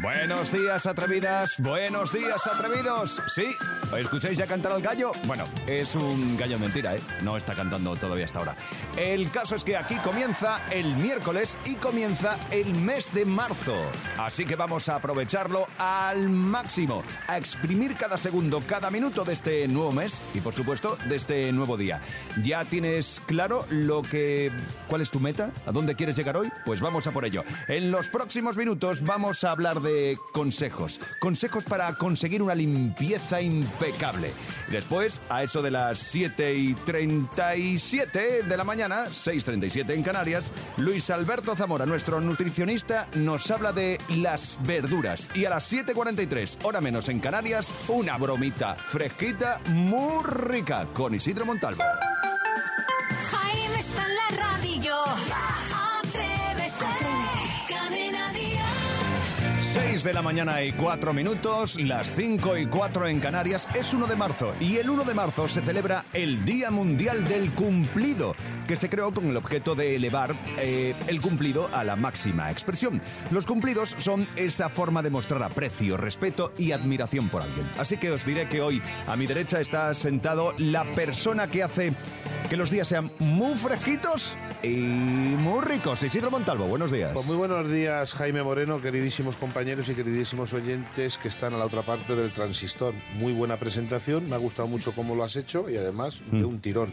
Buenos 0.00 0.52
días, 0.52 0.86
atrevidas. 0.86 1.58
Buenos 1.58 2.12
días, 2.12 2.46
atrevidos. 2.46 3.20
¿Sí? 3.26 3.48
¿Escucháis 3.96 4.38
ya 4.38 4.46
cantar 4.46 4.70
al 4.70 4.80
gallo? 4.80 5.10
Bueno, 5.24 5.44
es 5.66 5.96
un 5.96 6.36
gallo 6.36 6.56
mentira, 6.56 6.94
¿eh? 6.94 7.00
No 7.22 7.36
está 7.36 7.54
cantando 7.54 7.96
todavía 7.96 8.26
hasta 8.26 8.38
ahora. 8.38 8.56
El 8.96 9.28
caso 9.32 9.56
es 9.56 9.64
que 9.64 9.76
aquí 9.76 9.96
comienza 9.96 10.60
el 10.70 10.94
miércoles 10.96 11.58
y 11.64 11.74
comienza 11.74 12.38
el 12.52 12.74
mes 12.74 13.12
de 13.12 13.24
marzo. 13.24 13.74
Así 14.18 14.44
que 14.44 14.54
vamos 14.54 14.88
a 14.88 14.96
aprovecharlo 14.96 15.66
al 15.78 16.28
máximo, 16.28 17.02
a 17.26 17.36
exprimir 17.36 17.96
cada 17.96 18.16
segundo, 18.16 18.62
cada 18.64 18.92
minuto 18.92 19.24
de 19.24 19.32
este 19.32 19.66
nuevo 19.66 19.90
mes 19.90 20.22
y, 20.32 20.40
por 20.40 20.54
supuesto, 20.54 20.96
de 21.08 21.16
este 21.16 21.50
nuevo 21.50 21.76
día. 21.76 22.00
¿Ya 22.44 22.64
tienes 22.64 23.20
claro 23.26 23.66
lo 23.70 24.02
que... 24.02 24.52
cuál 24.86 25.00
es 25.00 25.10
tu 25.10 25.18
meta? 25.18 25.50
¿A 25.66 25.72
dónde 25.72 25.96
quieres 25.96 26.14
llegar 26.16 26.36
hoy? 26.36 26.52
Pues 26.64 26.80
vamos 26.80 27.08
a 27.08 27.10
por 27.10 27.24
ello. 27.24 27.42
En 27.66 27.90
los 27.90 28.08
próximos 28.08 28.56
minutos 28.56 29.02
vamos 29.02 29.42
a 29.42 29.50
hablar 29.50 29.80
de 29.80 29.87
consejos. 30.32 31.00
Consejos 31.20 31.64
para 31.64 31.94
conseguir 31.94 32.42
una 32.42 32.54
limpieza 32.54 33.40
impecable. 33.40 34.32
Después, 34.70 35.20
a 35.28 35.42
eso 35.42 35.62
de 35.62 35.70
las 35.70 35.98
7 35.98 36.54
y 36.54 36.74
37 36.74 38.42
de 38.42 38.56
la 38.56 38.64
mañana, 38.64 39.06
6.37 39.06 39.90
en 39.90 40.02
Canarias, 40.02 40.52
Luis 40.76 41.10
Alberto 41.10 41.54
Zamora, 41.56 41.86
nuestro 41.86 42.20
nutricionista, 42.20 43.08
nos 43.14 43.50
habla 43.50 43.72
de 43.72 43.98
las 44.08 44.58
verduras. 44.62 45.30
Y 45.34 45.44
a 45.44 45.50
las 45.50 45.72
7.43, 45.72 46.64
hora 46.64 46.80
menos 46.80 47.08
en 47.08 47.20
Canarias, 47.20 47.74
una 47.88 48.16
bromita 48.16 48.74
fresquita, 48.74 49.60
muy 49.68 50.24
rica, 50.24 50.86
con 50.92 51.14
Isidro 51.14 51.46
Montalvo. 51.46 51.82
Jaime 53.30 53.78
está 53.78 54.04
en 54.04 54.14
la. 54.14 54.28
say 59.68 59.87
6 59.98 60.04
de 60.04 60.12
la 60.12 60.22
mañana 60.22 60.62
y 60.62 60.70
4 60.70 61.12
minutos, 61.12 61.80
las 61.80 62.06
5 62.14 62.56
y 62.56 62.66
4 62.66 63.08
en 63.08 63.18
Canarias, 63.18 63.66
es 63.74 63.92
1 63.92 64.06
de 64.06 64.14
marzo 64.14 64.54
y 64.60 64.76
el 64.76 64.90
1 64.90 65.02
de 65.02 65.12
marzo 65.12 65.48
se 65.48 65.60
celebra 65.60 66.04
el 66.12 66.44
Día 66.44 66.70
Mundial 66.70 67.24
del 67.24 67.52
Cumplido, 67.52 68.36
que 68.68 68.76
se 68.76 68.88
creó 68.88 69.12
con 69.12 69.26
el 69.26 69.36
objeto 69.36 69.74
de 69.74 69.96
elevar 69.96 70.36
eh, 70.58 70.94
el 71.08 71.20
cumplido 71.20 71.68
a 71.72 71.82
la 71.82 71.96
máxima 71.96 72.48
expresión. 72.52 73.00
Los 73.32 73.44
cumplidos 73.44 73.96
son 73.98 74.28
esa 74.36 74.68
forma 74.68 75.02
de 75.02 75.10
mostrar 75.10 75.42
aprecio, 75.42 75.96
respeto 75.96 76.52
y 76.56 76.70
admiración 76.70 77.28
por 77.28 77.42
alguien. 77.42 77.68
Así 77.76 77.96
que 77.96 78.12
os 78.12 78.24
diré 78.24 78.48
que 78.48 78.60
hoy 78.60 78.80
a 79.08 79.16
mi 79.16 79.26
derecha 79.26 79.60
está 79.60 79.92
sentado 79.94 80.54
la 80.58 80.84
persona 80.94 81.48
que 81.48 81.64
hace 81.64 81.92
que 82.48 82.56
los 82.56 82.70
días 82.70 82.88
sean 82.88 83.10
muy 83.18 83.56
fresquitos 83.56 84.36
y 84.62 84.76
muy 84.76 85.60
ricos. 85.62 86.02
Isidro 86.02 86.30
Montalvo, 86.30 86.66
buenos 86.66 86.90
días. 86.90 87.12
Pues 87.12 87.26
muy 87.26 87.36
buenos 87.36 87.70
días, 87.70 88.14
Jaime 88.14 88.42
Moreno, 88.42 88.80
queridísimos 88.80 89.36
compañeros 89.36 89.87
y 89.88 89.94
queridísimos 89.94 90.52
oyentes 90.52 91.18
que 91.18 91.28
están 91.28 91.54
a 91.54 91.58
la 91.58 91.66
otra 91.66 91.82
parte 91.82 92.14
del 92.16 92.32
transistor. 92.32 92.94
Muy 93.14 93.32
buena 93.32 93.56
presentación, 93.56 94.28
me 94.28 94.34
ha 94.34 94.38
gustado 94.38 94.68
mucho 94.68 94.92
cómo 94.92 95.14
lo 95.14 95.24
has 95.24 95.36
hecho 95.36 95.68
y 95.70 95.76
además 95.76 96.20
de 96.30 96.44
un 96.44 96.60
tirón. 96.60 96.92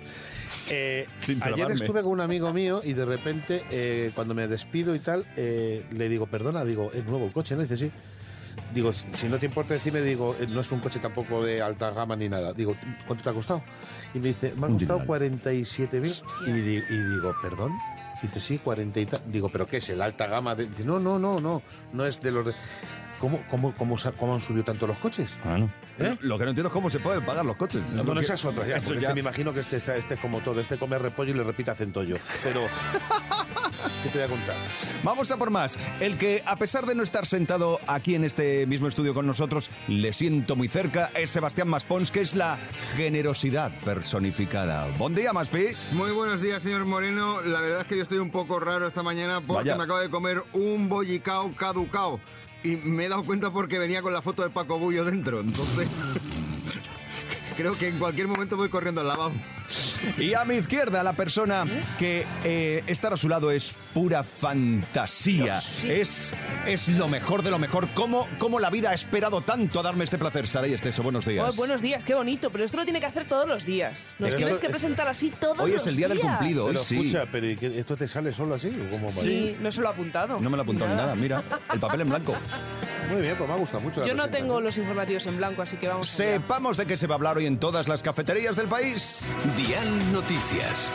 Eh, 0.70 1.06
Mm. 1.08 1.22
Sin 1.22 1.44
ayer 1.44 1.72
estuve 1.72 2.02
con 2.02 2.12
un 2.12 2.22
amigo 2.22 2.52
mío 2.54 2.82
y 2.84 2.94
de 2.94 3.06
repente, 3.06 3.64
eh, 3.70 4.12
cuando 4.16 4.34
me 4.34 4.48
despido 4.48 4.96
y 4.96 5.00
tal, 5.00 5.26
eh, 5.36 5.86
le 5.92 6.10
digo, 6.10 6.26
perdona, 6.28 6.64
digo, 6.66 6.92
es 6.94 7.06
nuevo 7.06 7.26
el 7.28 7.32
coche, 7.34 7.56
¿no? 7.56 7.62
Dice, 7.62 7.78
sí. 7.78 7.92
Digo, 8.74 8.92
si 8.94 9.28
no 9.28 9.38
te 9.38 9.46
importa 9.46 9.74
decirme, 9.76 10.02
digo, 10.02 10.36
eh, 10.40 10.48
no 10.50 10.62
es 10.62 10.72
un 10.72 10.80
coche 10.80 11.00
tampoco 11.00 11.44
de 11.44 11.62
alta 11.62 11.92
gama 11.92 12.16
ni 12.16 12.28
nada. 12.30 12.52
Digo, 12.54 12.76
¿cuánto 13.06 13.24
te 13.24 13.30
ha 13.30 13.34
costado? 13.34 13.62
Y 14.14 14.20
me 14.20 14.30
dice, 14.30 14.54
me 14.58 14.66
ha 14.66 14.70
costado 14.70 14.78
dineral. 15.00 15.06
47 15.08 16.00
mil. 16.00 16.14
Y, 16.48 16.52
di- 16.52 16.84
y 16.90 16.98
digo, 17.14 17.34
¿perdón? 17.42 17.72
Dice, 18.22 18.40
sí, 18.40 18.58
40 18.58 19.00
y 19.00 19.06
tal. 19.06 19.22
Digo, 19.28 19.50
¿pero 19.50 19.68
qué 19.68 19.78
es? 19.78 19.90
¿El 19.90 20.02
alta 20.02 20.28
gama? 20.28 20.56
De... 20.56 20.68
Dice, 20.68 20.86
no, 20.86 21.00
no, 21.00 21.20
no, 21.20 21.40
no. 21.40 21.62
No 21.94 22.06
es 22.06 22.22
de 22.22 22.31
los. 22.31 22.56
¿Cómo, 23.25 23.44
cómo, 23.50 23.97
cómo, 24.19 24.34
han 24.36 24.41
subido 24.41 24.63
tanto 24.63 24.86
los 24.86 25.00
coches? 25.00 25.36
Bueno, 25.44 25.72
¿Eh? 25.97 26.16
Lo 26.22 26.38
que 26.38 26.44
no 26.44 26.52
entiendo 26.52 26.68
es 26.68 26.74
cómo 26.74 26.91
se 26.91 27.00
pueden 27.00 27.25
pagar 27.25 27.44
los 27.44 27.58
coches. 27.58 27.81
No, 27.90 28.03
no, 28.03 28.19
esas 28.19 28.46
otras 28.46 28.68
ya. 28.68 28.78
Ya. 28.78 28.94
Este 28.94 29.13
me 29.16 29.19
imagino 29.19 29.52
que 29.52 29.62
este, 29.62 29.78
este 29.78 30.13
es 30.13 30.19
como 30.19 30.41
todo. 30.41 30.59
Este 30.59 30.78
come 30.78 31.00
repollo 31.00 31.31
y 31.31 31.34
le 31.34 31.44
repite 31.44 31.72
acentollo. 31.72 32.18
Pero, 32.44 32.62
¿qué 34.03 34.09
te 34.09 34.19
voy 34.19 34.28
a 34.28 34.30
contar? 34.30 34.56
Vamos 35.03 35.31
a 35.31 35.38
por 35.38 35.50
más. 35.50 35.80
El 36.02 36.19
que, 36.19 36.44
a 36.46 36.56
pesar 36.58 36.86
de 36.86 36.94
no 36.94 37.02
estar 37.02 37.25
sentado 37.25 37.80
aquí 37.88 38.13
en 38.13 38.25
este 38.25 38.68
mismo 38.68 38.88
estudio 38.88 39.16
con 39.16 39.25
nosotros, 39.25 39.72
le 39.88 40.13
siento 40.13 40.56
muy 40.56 40.68
cerca, 40.68 41.09
es 41.16 41.31
Sebastián 41.31 41.68
Maspons, 41.68 42.12
que 42.12 42.22
es 42.22 42.36
la 42.36 42.59
generosidad 42.96 43.72
personificada. 43.80 44.86
Buen 45.00 45.16
día, 45.16 45.34
Maspi. 45.34 45.69
Muy 45.94 46.12
buenos 46.12 46.44
días, 46.44 46.62
señor 46.62 46.86
Moreno. 46.86 47.42
La 47.42 47.59
verdad 47.59 47.80
es 47.81 47.86
que 47.88 47.97
yo 47.97 48.03
estoy 48.03 48.19
un 48.19 48.30
poco 48.30 48.59
raro 48.59 48.86
esta 48.86 49.02
mañana 49.02 49.42
porque 49.42 49.72
Vaya. 49.72 49.78
me 49.78 49.86
acabo 49.86 50.00
de 50.00 50.12
comer 50.12 50.44
un 50.53 50.90
bollicao 50.90 51.52
caducao. 51.56 52.19
Y 52.66 52.78
me 52.78 53.06
he 53.06 53.09
dado 53.09 53.24
cuenta 53.24 53.52
porque 53.52 53.78
venía 53.78 54.02
con 54.02 54.12
la 54.12 54.24
foto 54.24 54.42
de 54.42 54.50
Paco 54.50 54.80
Bullo 54.80 55.06
dentro. 55.06 55.40
Entonces, 55.40 55.88
creo 57.58 57.78
que 57.78 57.88
en 57.88 57.98
cualquier 58.00 58.28
momento 58.28 58.58
voy 58.58 58.70
corriendo 58.70 59.02
al 59.02 59.08
lavabo. 59.08 59.34
Y 60.20 60.36
a 60.36 60.46
mi 60.46 60.56
izquierda, 60.56 61.02
la 61.02 61.14
persona 61.14 61.66
que 61.98 62.26
eh, 62.44 62.84
estar 62.86 63.12
a 63.14 63.18
su 63.18 63.28
lado 63.28 63.50
es 63.50 63.78
pura 63.96 64.24
fantasía. 64.24 65.60
Es, 65.84 66.34
es 66.68 66.88
lo 66.90 67.08
mejor 67.08 67.42
de 67.42 67.50
lo 67.52 67.58
mejor. 67.58 67.88
¿Cómo, 67.96 68.28
¿Cómo 68.38 68.60
la 68.60 68.70
vida 68.70 68.92
ha 68.92 68.94
esperado 68.94 69.42
tanto 69.42 69.80
a 69.80 69.84
darme 69.84 70.04
este 70.04 70.18
placer? 70.20 70.48
Sara 70.48 70.68
y 70.68 70.74
Esteso, 70.74 71.02
buenos 71.02 71.26
días. 71.26 71.54
Oh, 71.54 71.58
buenos 71.58 71.82
días, 71.82 72.04
qué 72.04 72.14
bonito, 72.14 72.52
pero 72.52 72.64
esto 72.64 72.78
lo 72.78 72.84
tiene 72.84 73.00
que 73.00 73.08
hacer 73.08 73.28
todos 73.28 73.48
los 73.48 73.66
días. 73.66 74.14
Nos 74.20 74.28
Pero 74.30 74.36
tienes 74.38 74.54
esto- 74.56 74.68
que 74.68 74.70
presentar 74.70 75.08
así 75.08 75.32
todos 75.32 75.60
Hoy 75.60 75.72
los 75.72 75.82
es 75.82 75.88
el 75.88 75.96
día 75.96 76.08
del 76.08 76.20
días. 76.20 76.28
cumplido, 76.38 76.66
hoy 76.66 76.72
Pero 76.74 76.84
sí. 76.84 76.98
escucha, 76.98 77.26
pero 77.32 77.50
¿y 77.50 77.56
qué- 77.56 77.80
¿esto 77.80 77.98
te 77.98 78.08
sale 78.08 78.32
solo 78.34 78.56
así? 78.56 78.68
¿O 78.70 78.92
cómo 78.92 79.08
va? 79.08 79.14
Sí, 79.14 79.58
no 79.60 79.72
se 79.72 79.82
lo 79.82 79.88
ha 79.88 79.92
apuntado. 79.92 80.40
No 80.40 80.50
me 80.50 80.58
lo 80.58 80.62
ha 80.62 80.64
apuntado 80.64 80.92
ni 80.92 80.98
nada, 80.98 81.16
mira, 81.16 81.42
el 81.74 81.80
papel 81.80 82.02
en 82.02 82.10
blanco. 82.10 82.36
Muy 83.12 83.22
bien, 83.22 83.36
pues 83.38 83.48
me 83.48 83.56
ha 83.56 83.58
gustado 83.60 83.82
mucho. 83.82 84.00
la 84.02 84.08
Yo 84.08 84.14
no 84.14 84.24
presentación. 84.24 84.48
tengo 84.48 84.62
los 84.62 84.78
informativos 84.78 85.26
en 85.28 85.38
blanco, 85.38 85.62
así 85.62 85.78
que 85.78 85.88
vamos 85.88 86.20
allá. 86.20 86.32
Sepamos 86.34 86.78
de 86.78 86.86
qué 86.88 86.98
se 86.98 87.06
va 87.08 87.14
a 87.16 87.18
hablar 87.18 87.38
hoy 87.38 87.44
en 87.45 87.59
todas 87.59 87.88
las 87.88 88.03
cafeterías 88.03 88.56
del 88.56 88.67
país. 88.67 89.29
Dial 89.57 90.11
Noticias. 90.11 90.91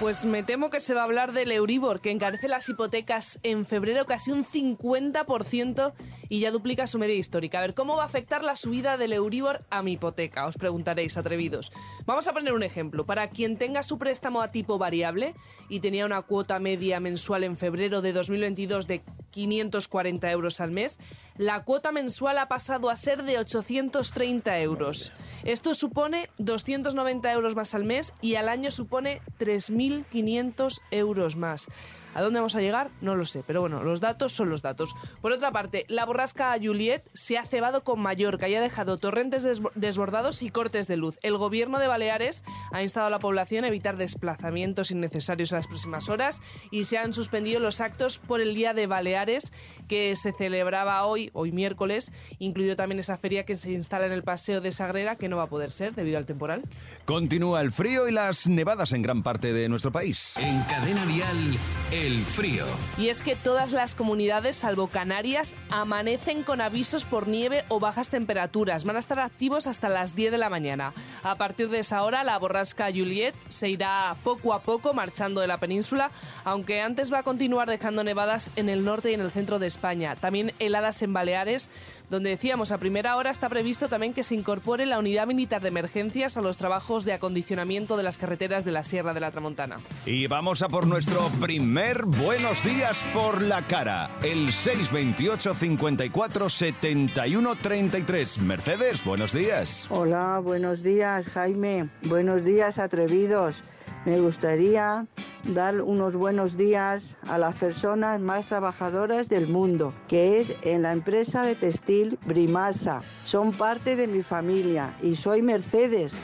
Pues 0.00 0.24
me 0.24 0.44
temo 0.44 0.70
que 0.70 0.78
se 0.78 0.94
va 0.94 1.00
a 1.00 1.04
hablar 1.04 1.32
del 1.32 1.50
Euribor, 1.50 2.00
que 2.00 2.12
encarece 2.12 2.46
las 2.46 2.68
hipotecas 2.68 3.40
en 3.42 3.66
febrero 3.66 4.06
casi 4.06 4.30
un 4.30 4.44
50% 4.44 5.92
y 6.28 6.38
ya 6.38 6.52
duplica 6.52 6.86
su 6.86 7.00
media 7.00 7.16
histórica. 7.16 7.58
A 7.58 7.62
ver, 7.62 7.74
¿cómo 7.74 7.96
va 7.96 8.04
a 8.04 8.06
afectar 8.06 8.44
la 8.44 8.54
subida 8.54 8.96
del 8.96 9.12
Euribor 9.12 9.64
a 9.70 9.82
mi 9.82 9.94
hipoteca? 9.94 10.46
Os 10.46 10.56
preguntaréis, 10.56 11.18
atrevidos. 11.18 11.72
Vamos 12.06 12.28
a 12.28 12.32
poner 12.32 12.52
un 12.52 12.62
ejemplo. 12.62 13.06
Para 13.06 13.30
quien 13.30 13.58
tenga 13.58 13.82
su 13.82 13.98
préstamo 13.98 14.40
a 14.40 14.52
tipo 14.52 14.78
variable 14.78 15.34
y 15.68 15.80
tenía 15.80 16.06
una 16.06 16.22
cuota 16.22 16.60
media 16.60 17.00
mensual 17.00 17.42
en 17.42 17.56
febrero 17.56 18.00
de 18.00 18.12
2022 18.12 18.86
de 18.86 19.02
540 19.32 20.30
euros 20.30 20.60
al 20.60 20.70
mes, 20.70 21.00
la 21.36 21.64
cuota 21.64 21.90
mensual 21.90 22.38
ha 22.38 22.46
pasado 22.46 22.88
a 22.88 22.94
ser 22.94 23.24
de 23.24 23.40
830 23.40 24.60
euros. 24.60 25.12
Esto 25.44 25.74
supone 25.74 26.30
290 26.38 27.32
euros 27.32 27.54
más 27.54 27.74
al 27.74 27.84
mes 27.84 28.12
y 28.20 28.34
al 28.34 28.48
año 28.48 28.70
supone 28.70 29.20
3.500 29.38 30.80
euros 30.90 31.36
más. 31.36 31.68
¿A 32.14 32.22
dónde 32.22 32.40
vamos 32.40 32.54
a 32.56 32.60
llegar? 32.60 32.88
No 33.00 33.14
lo 33.14 33.26
sé, 33.26 33.42
pero 33.46 33.60
bueno, 33.60 33.82
los 33.82 34.00
datos 34.00 34.32
son 34.32 34.50
los 34.50 34.62
datos. 34.62 34.94
Por 35.20 35.32
otra 35.32 35.52
parte, 35.52 35.84
la 35.88 36.04
borrasca 36.04 36.56
Juliet 36.60 37.02
se 37.14 37.38
ha 37.38 37.44
cebado 37.44 37.84
con 37.84 38.00
Mallorca 38.00 38.48
y 38.48 38.54
ha 38.54 38.60
dejado 38.60 38.98
torrentes 38.98 39.46
desbo- 39.46 39.70
desbordados 39.74 40.42
y 40.42 40.50
cortes 40.50 40.88
de 40.88 40.96
luz. 40.96 41.18
El 41.22 41.36
gobierno 41.36 41.78
de 41.78 41.86
Baleares 41.86 42.42
ha 42.72 42.82
instado 42.82 43.06
a 43.06 43.10
la 43.10 43.18
población 43.18 43.64
a 43.64 43.68
evitar 43.68 43.96
desplazamientos 43.96 44.90
innecesarios 44.90 45.52
en 45.52 45.56
las 45.58 45.66
próximas 45.66 46.08
horas 46.08 46.42
y 46.70 46.84
se 46.84 46.98
han 46.98 47.12
suspendido 47.12 47.60
los 47.60 47.80
actos 47.80 48.18
por 48.18 48.40
el 48.40 48.54
Día 48.54 48.74
de 48.74 48.86
Baleares 48.86 49.52
que 49.86 50.16
se 50.16 50.32
celebraba 50.32 51.04
hoy, 51.04 51.30
hoy 51.34 51.52
miércoles, 51.52 52.12
incluido 52.38 52.76
también 52.76 52.98
esa 52.98 53.16
feria 53.16 53.44
que 53.44 53.56
se 53.56 53.70
instala 53.72 54.06
en 54.06 54.12
el 54.12 54.22
Paseo 54.22 54.60
de 54.60 54.72
Sagrera, 54.72 55.16
que 55.16 55.28
no 55.28 55.36
va 55.36 55.44
a 55.44 55.48
poder 55.48 55.70
ser 55.70 55.94
debido 55.94 56.18
al 56.18 56.26
temporal. 56.26 56.62
Continúa 57.04 57.60
el 57.60 57.72
frío 57.72 58.08
y 58.08 58.12
las 58.12 58.46
nevadas 58.48 58.92
en 58.92 59.02
gran 59.02 59.22
parte 59.22 59.52
de 59.52 59.68
nuestro 59.68 59.92
país. 59.92 60.36
En 60.38 60.62
Cadena 60.64 61.06
Dial, 61.06 61.58
el 61.98 62.24
frío. 62.24 62.64
Y 62.96 63.08
es 63.08 63.22
que 63.22 63.34
todas 63.34 63.72
las 63.72 63.96
comunidades, 63.96 64.56
salvo 64.56 64.86
Canarias, 64.86 65.56
amanecen 65.70 66.44
con 66.44 66.60
avisos 66.60 67.04
por 67.04 67.26
nieve 67.26 67.64
o 67.68 67.80
bajas 67.80 68.08
temperaturas. 68.08 68.84
Van 68.84 68.94
a 68.94 69.00
estar 69.00 69.18
activos 69.18 69.66
hasta 69.66 69.88
las 69.88 70.14
10 70.14 70.30
de 70.30 70.38
la 70.38 70.48
mañana. 70.48 70.92
A 71.24 71.34
partir 71.34 71.68
de 71.70 71.80
esa 71.80 72.02
hora, 72.04 72.22
la 72.22 72.38
borrasca 72.38 72.92
Juliet 72.92 73.34
se 73.48 73.68
irá 73.68 74.14
poco 74.22 74.54
a 74.54 74.62
poco 74.62 74.94
marchando 74.94 75.40
de 75.40 75.48
la 75.48 75.58
península, 75.58 76.12
aunque 76.44 76.80
antes 76.80 77.12
va 77.12 77.20
a 77.20 77.22
continuar 77.24 77.68
dejando 77.68 78.04
nevadas 78.04 78.52
en 78.54 78.68
el 78.68 78.84
norte 78.84 79.10
y 79.10 79.14
en 79.14 79.20
el 79.20 79.32
centro 79.32 79.58
de 79.58 79.66
España. 79.66 80.14
También 80.14 80.52
heladas 80.60 81.02
en 81.02 81.12
Baleares, 81.12 81.68
donde 82.10 82.30
decíamos 82.30 82.70
a 82.70 82.78
primera 82.78 83.16
hora 83.16 83.30
está 83.30 83.48
previsto 83.48 83.88
también 83.88 84.14
que 84.14 84.24
se 84.24 84.34
incorpore 84.34 84.86
la 84.86 84.98
unidad 84.98 85.26
militar 85.26 85.60
de 85.60 85.68
emergencias 85.68 86.36
a 86.36 86.42
los 86.42 86.56
trabajos 86.56 87.04
de 87.04 87.12
acondicionamiento 87.12 87.96
de 87.96 88.02
las 88.02 88.18
carreteras 88.18 88.64
de 88.64 88.72
la 88.72 88.84
Sierra 88.84 89.12
de 89.14 89.20
la 89.20 89.30
Tramontana. 89.30 89.78
Y 90.06 90.26
vamos 90.26 90.62
a 90.62 90.68
por 90.68 90.86
nuestro 90.86 91.28
primer 91.40 91.87
Buenos 91.96 92.62
Días 92.64 93.02
por 93.14 93.40
la 93.40 93.62
cara. 93.62 94.10
El 94.22 94.52
628 94.52 95.54
54 95.54 96.50
71 96.50 97.56
33. 97.56 98.40
Mercedes, 98.42 99.02
buenos 99.02 99.32
días. 99.32 99.86
Hola, 99.88 100.38
buenos 100.38 100.82
días 100.82 101.26
Jaime, 101.28 101.88
buenos 102.02 102.44
días 102.44 102.78
atrevidos. 102.78 103.62
Me 104.04 104.20
gustaría 104.20 105.06
dar 105.44 105.80
unos 105.80 106.14
buenos 106.14 106.58
días 106.58 107.16
a 107.26 107.38
las 107.38 107.54
personas 107.54 108.20
más 108.20 108.48
trabajadoras 108.48 109.30
del 109.30 109.48
mundo, 109.48 109.94
que 110.08 110.40
es 110.40 110.54
en 110.62 110.82
la 110.82 110.92
empresa 110.92 111.42
de 111.42 111.54
textil 111.54 112.18
Brimasa. 112.26 113.00
Son 113.24 113.52
parte 113.52 113.96
de 113.96 114.06
mi 114.06 114.22
familia 114.22 114.94
y 115.02 115.16
soy 115.16 115.40
Mercedes, 115.40 116.14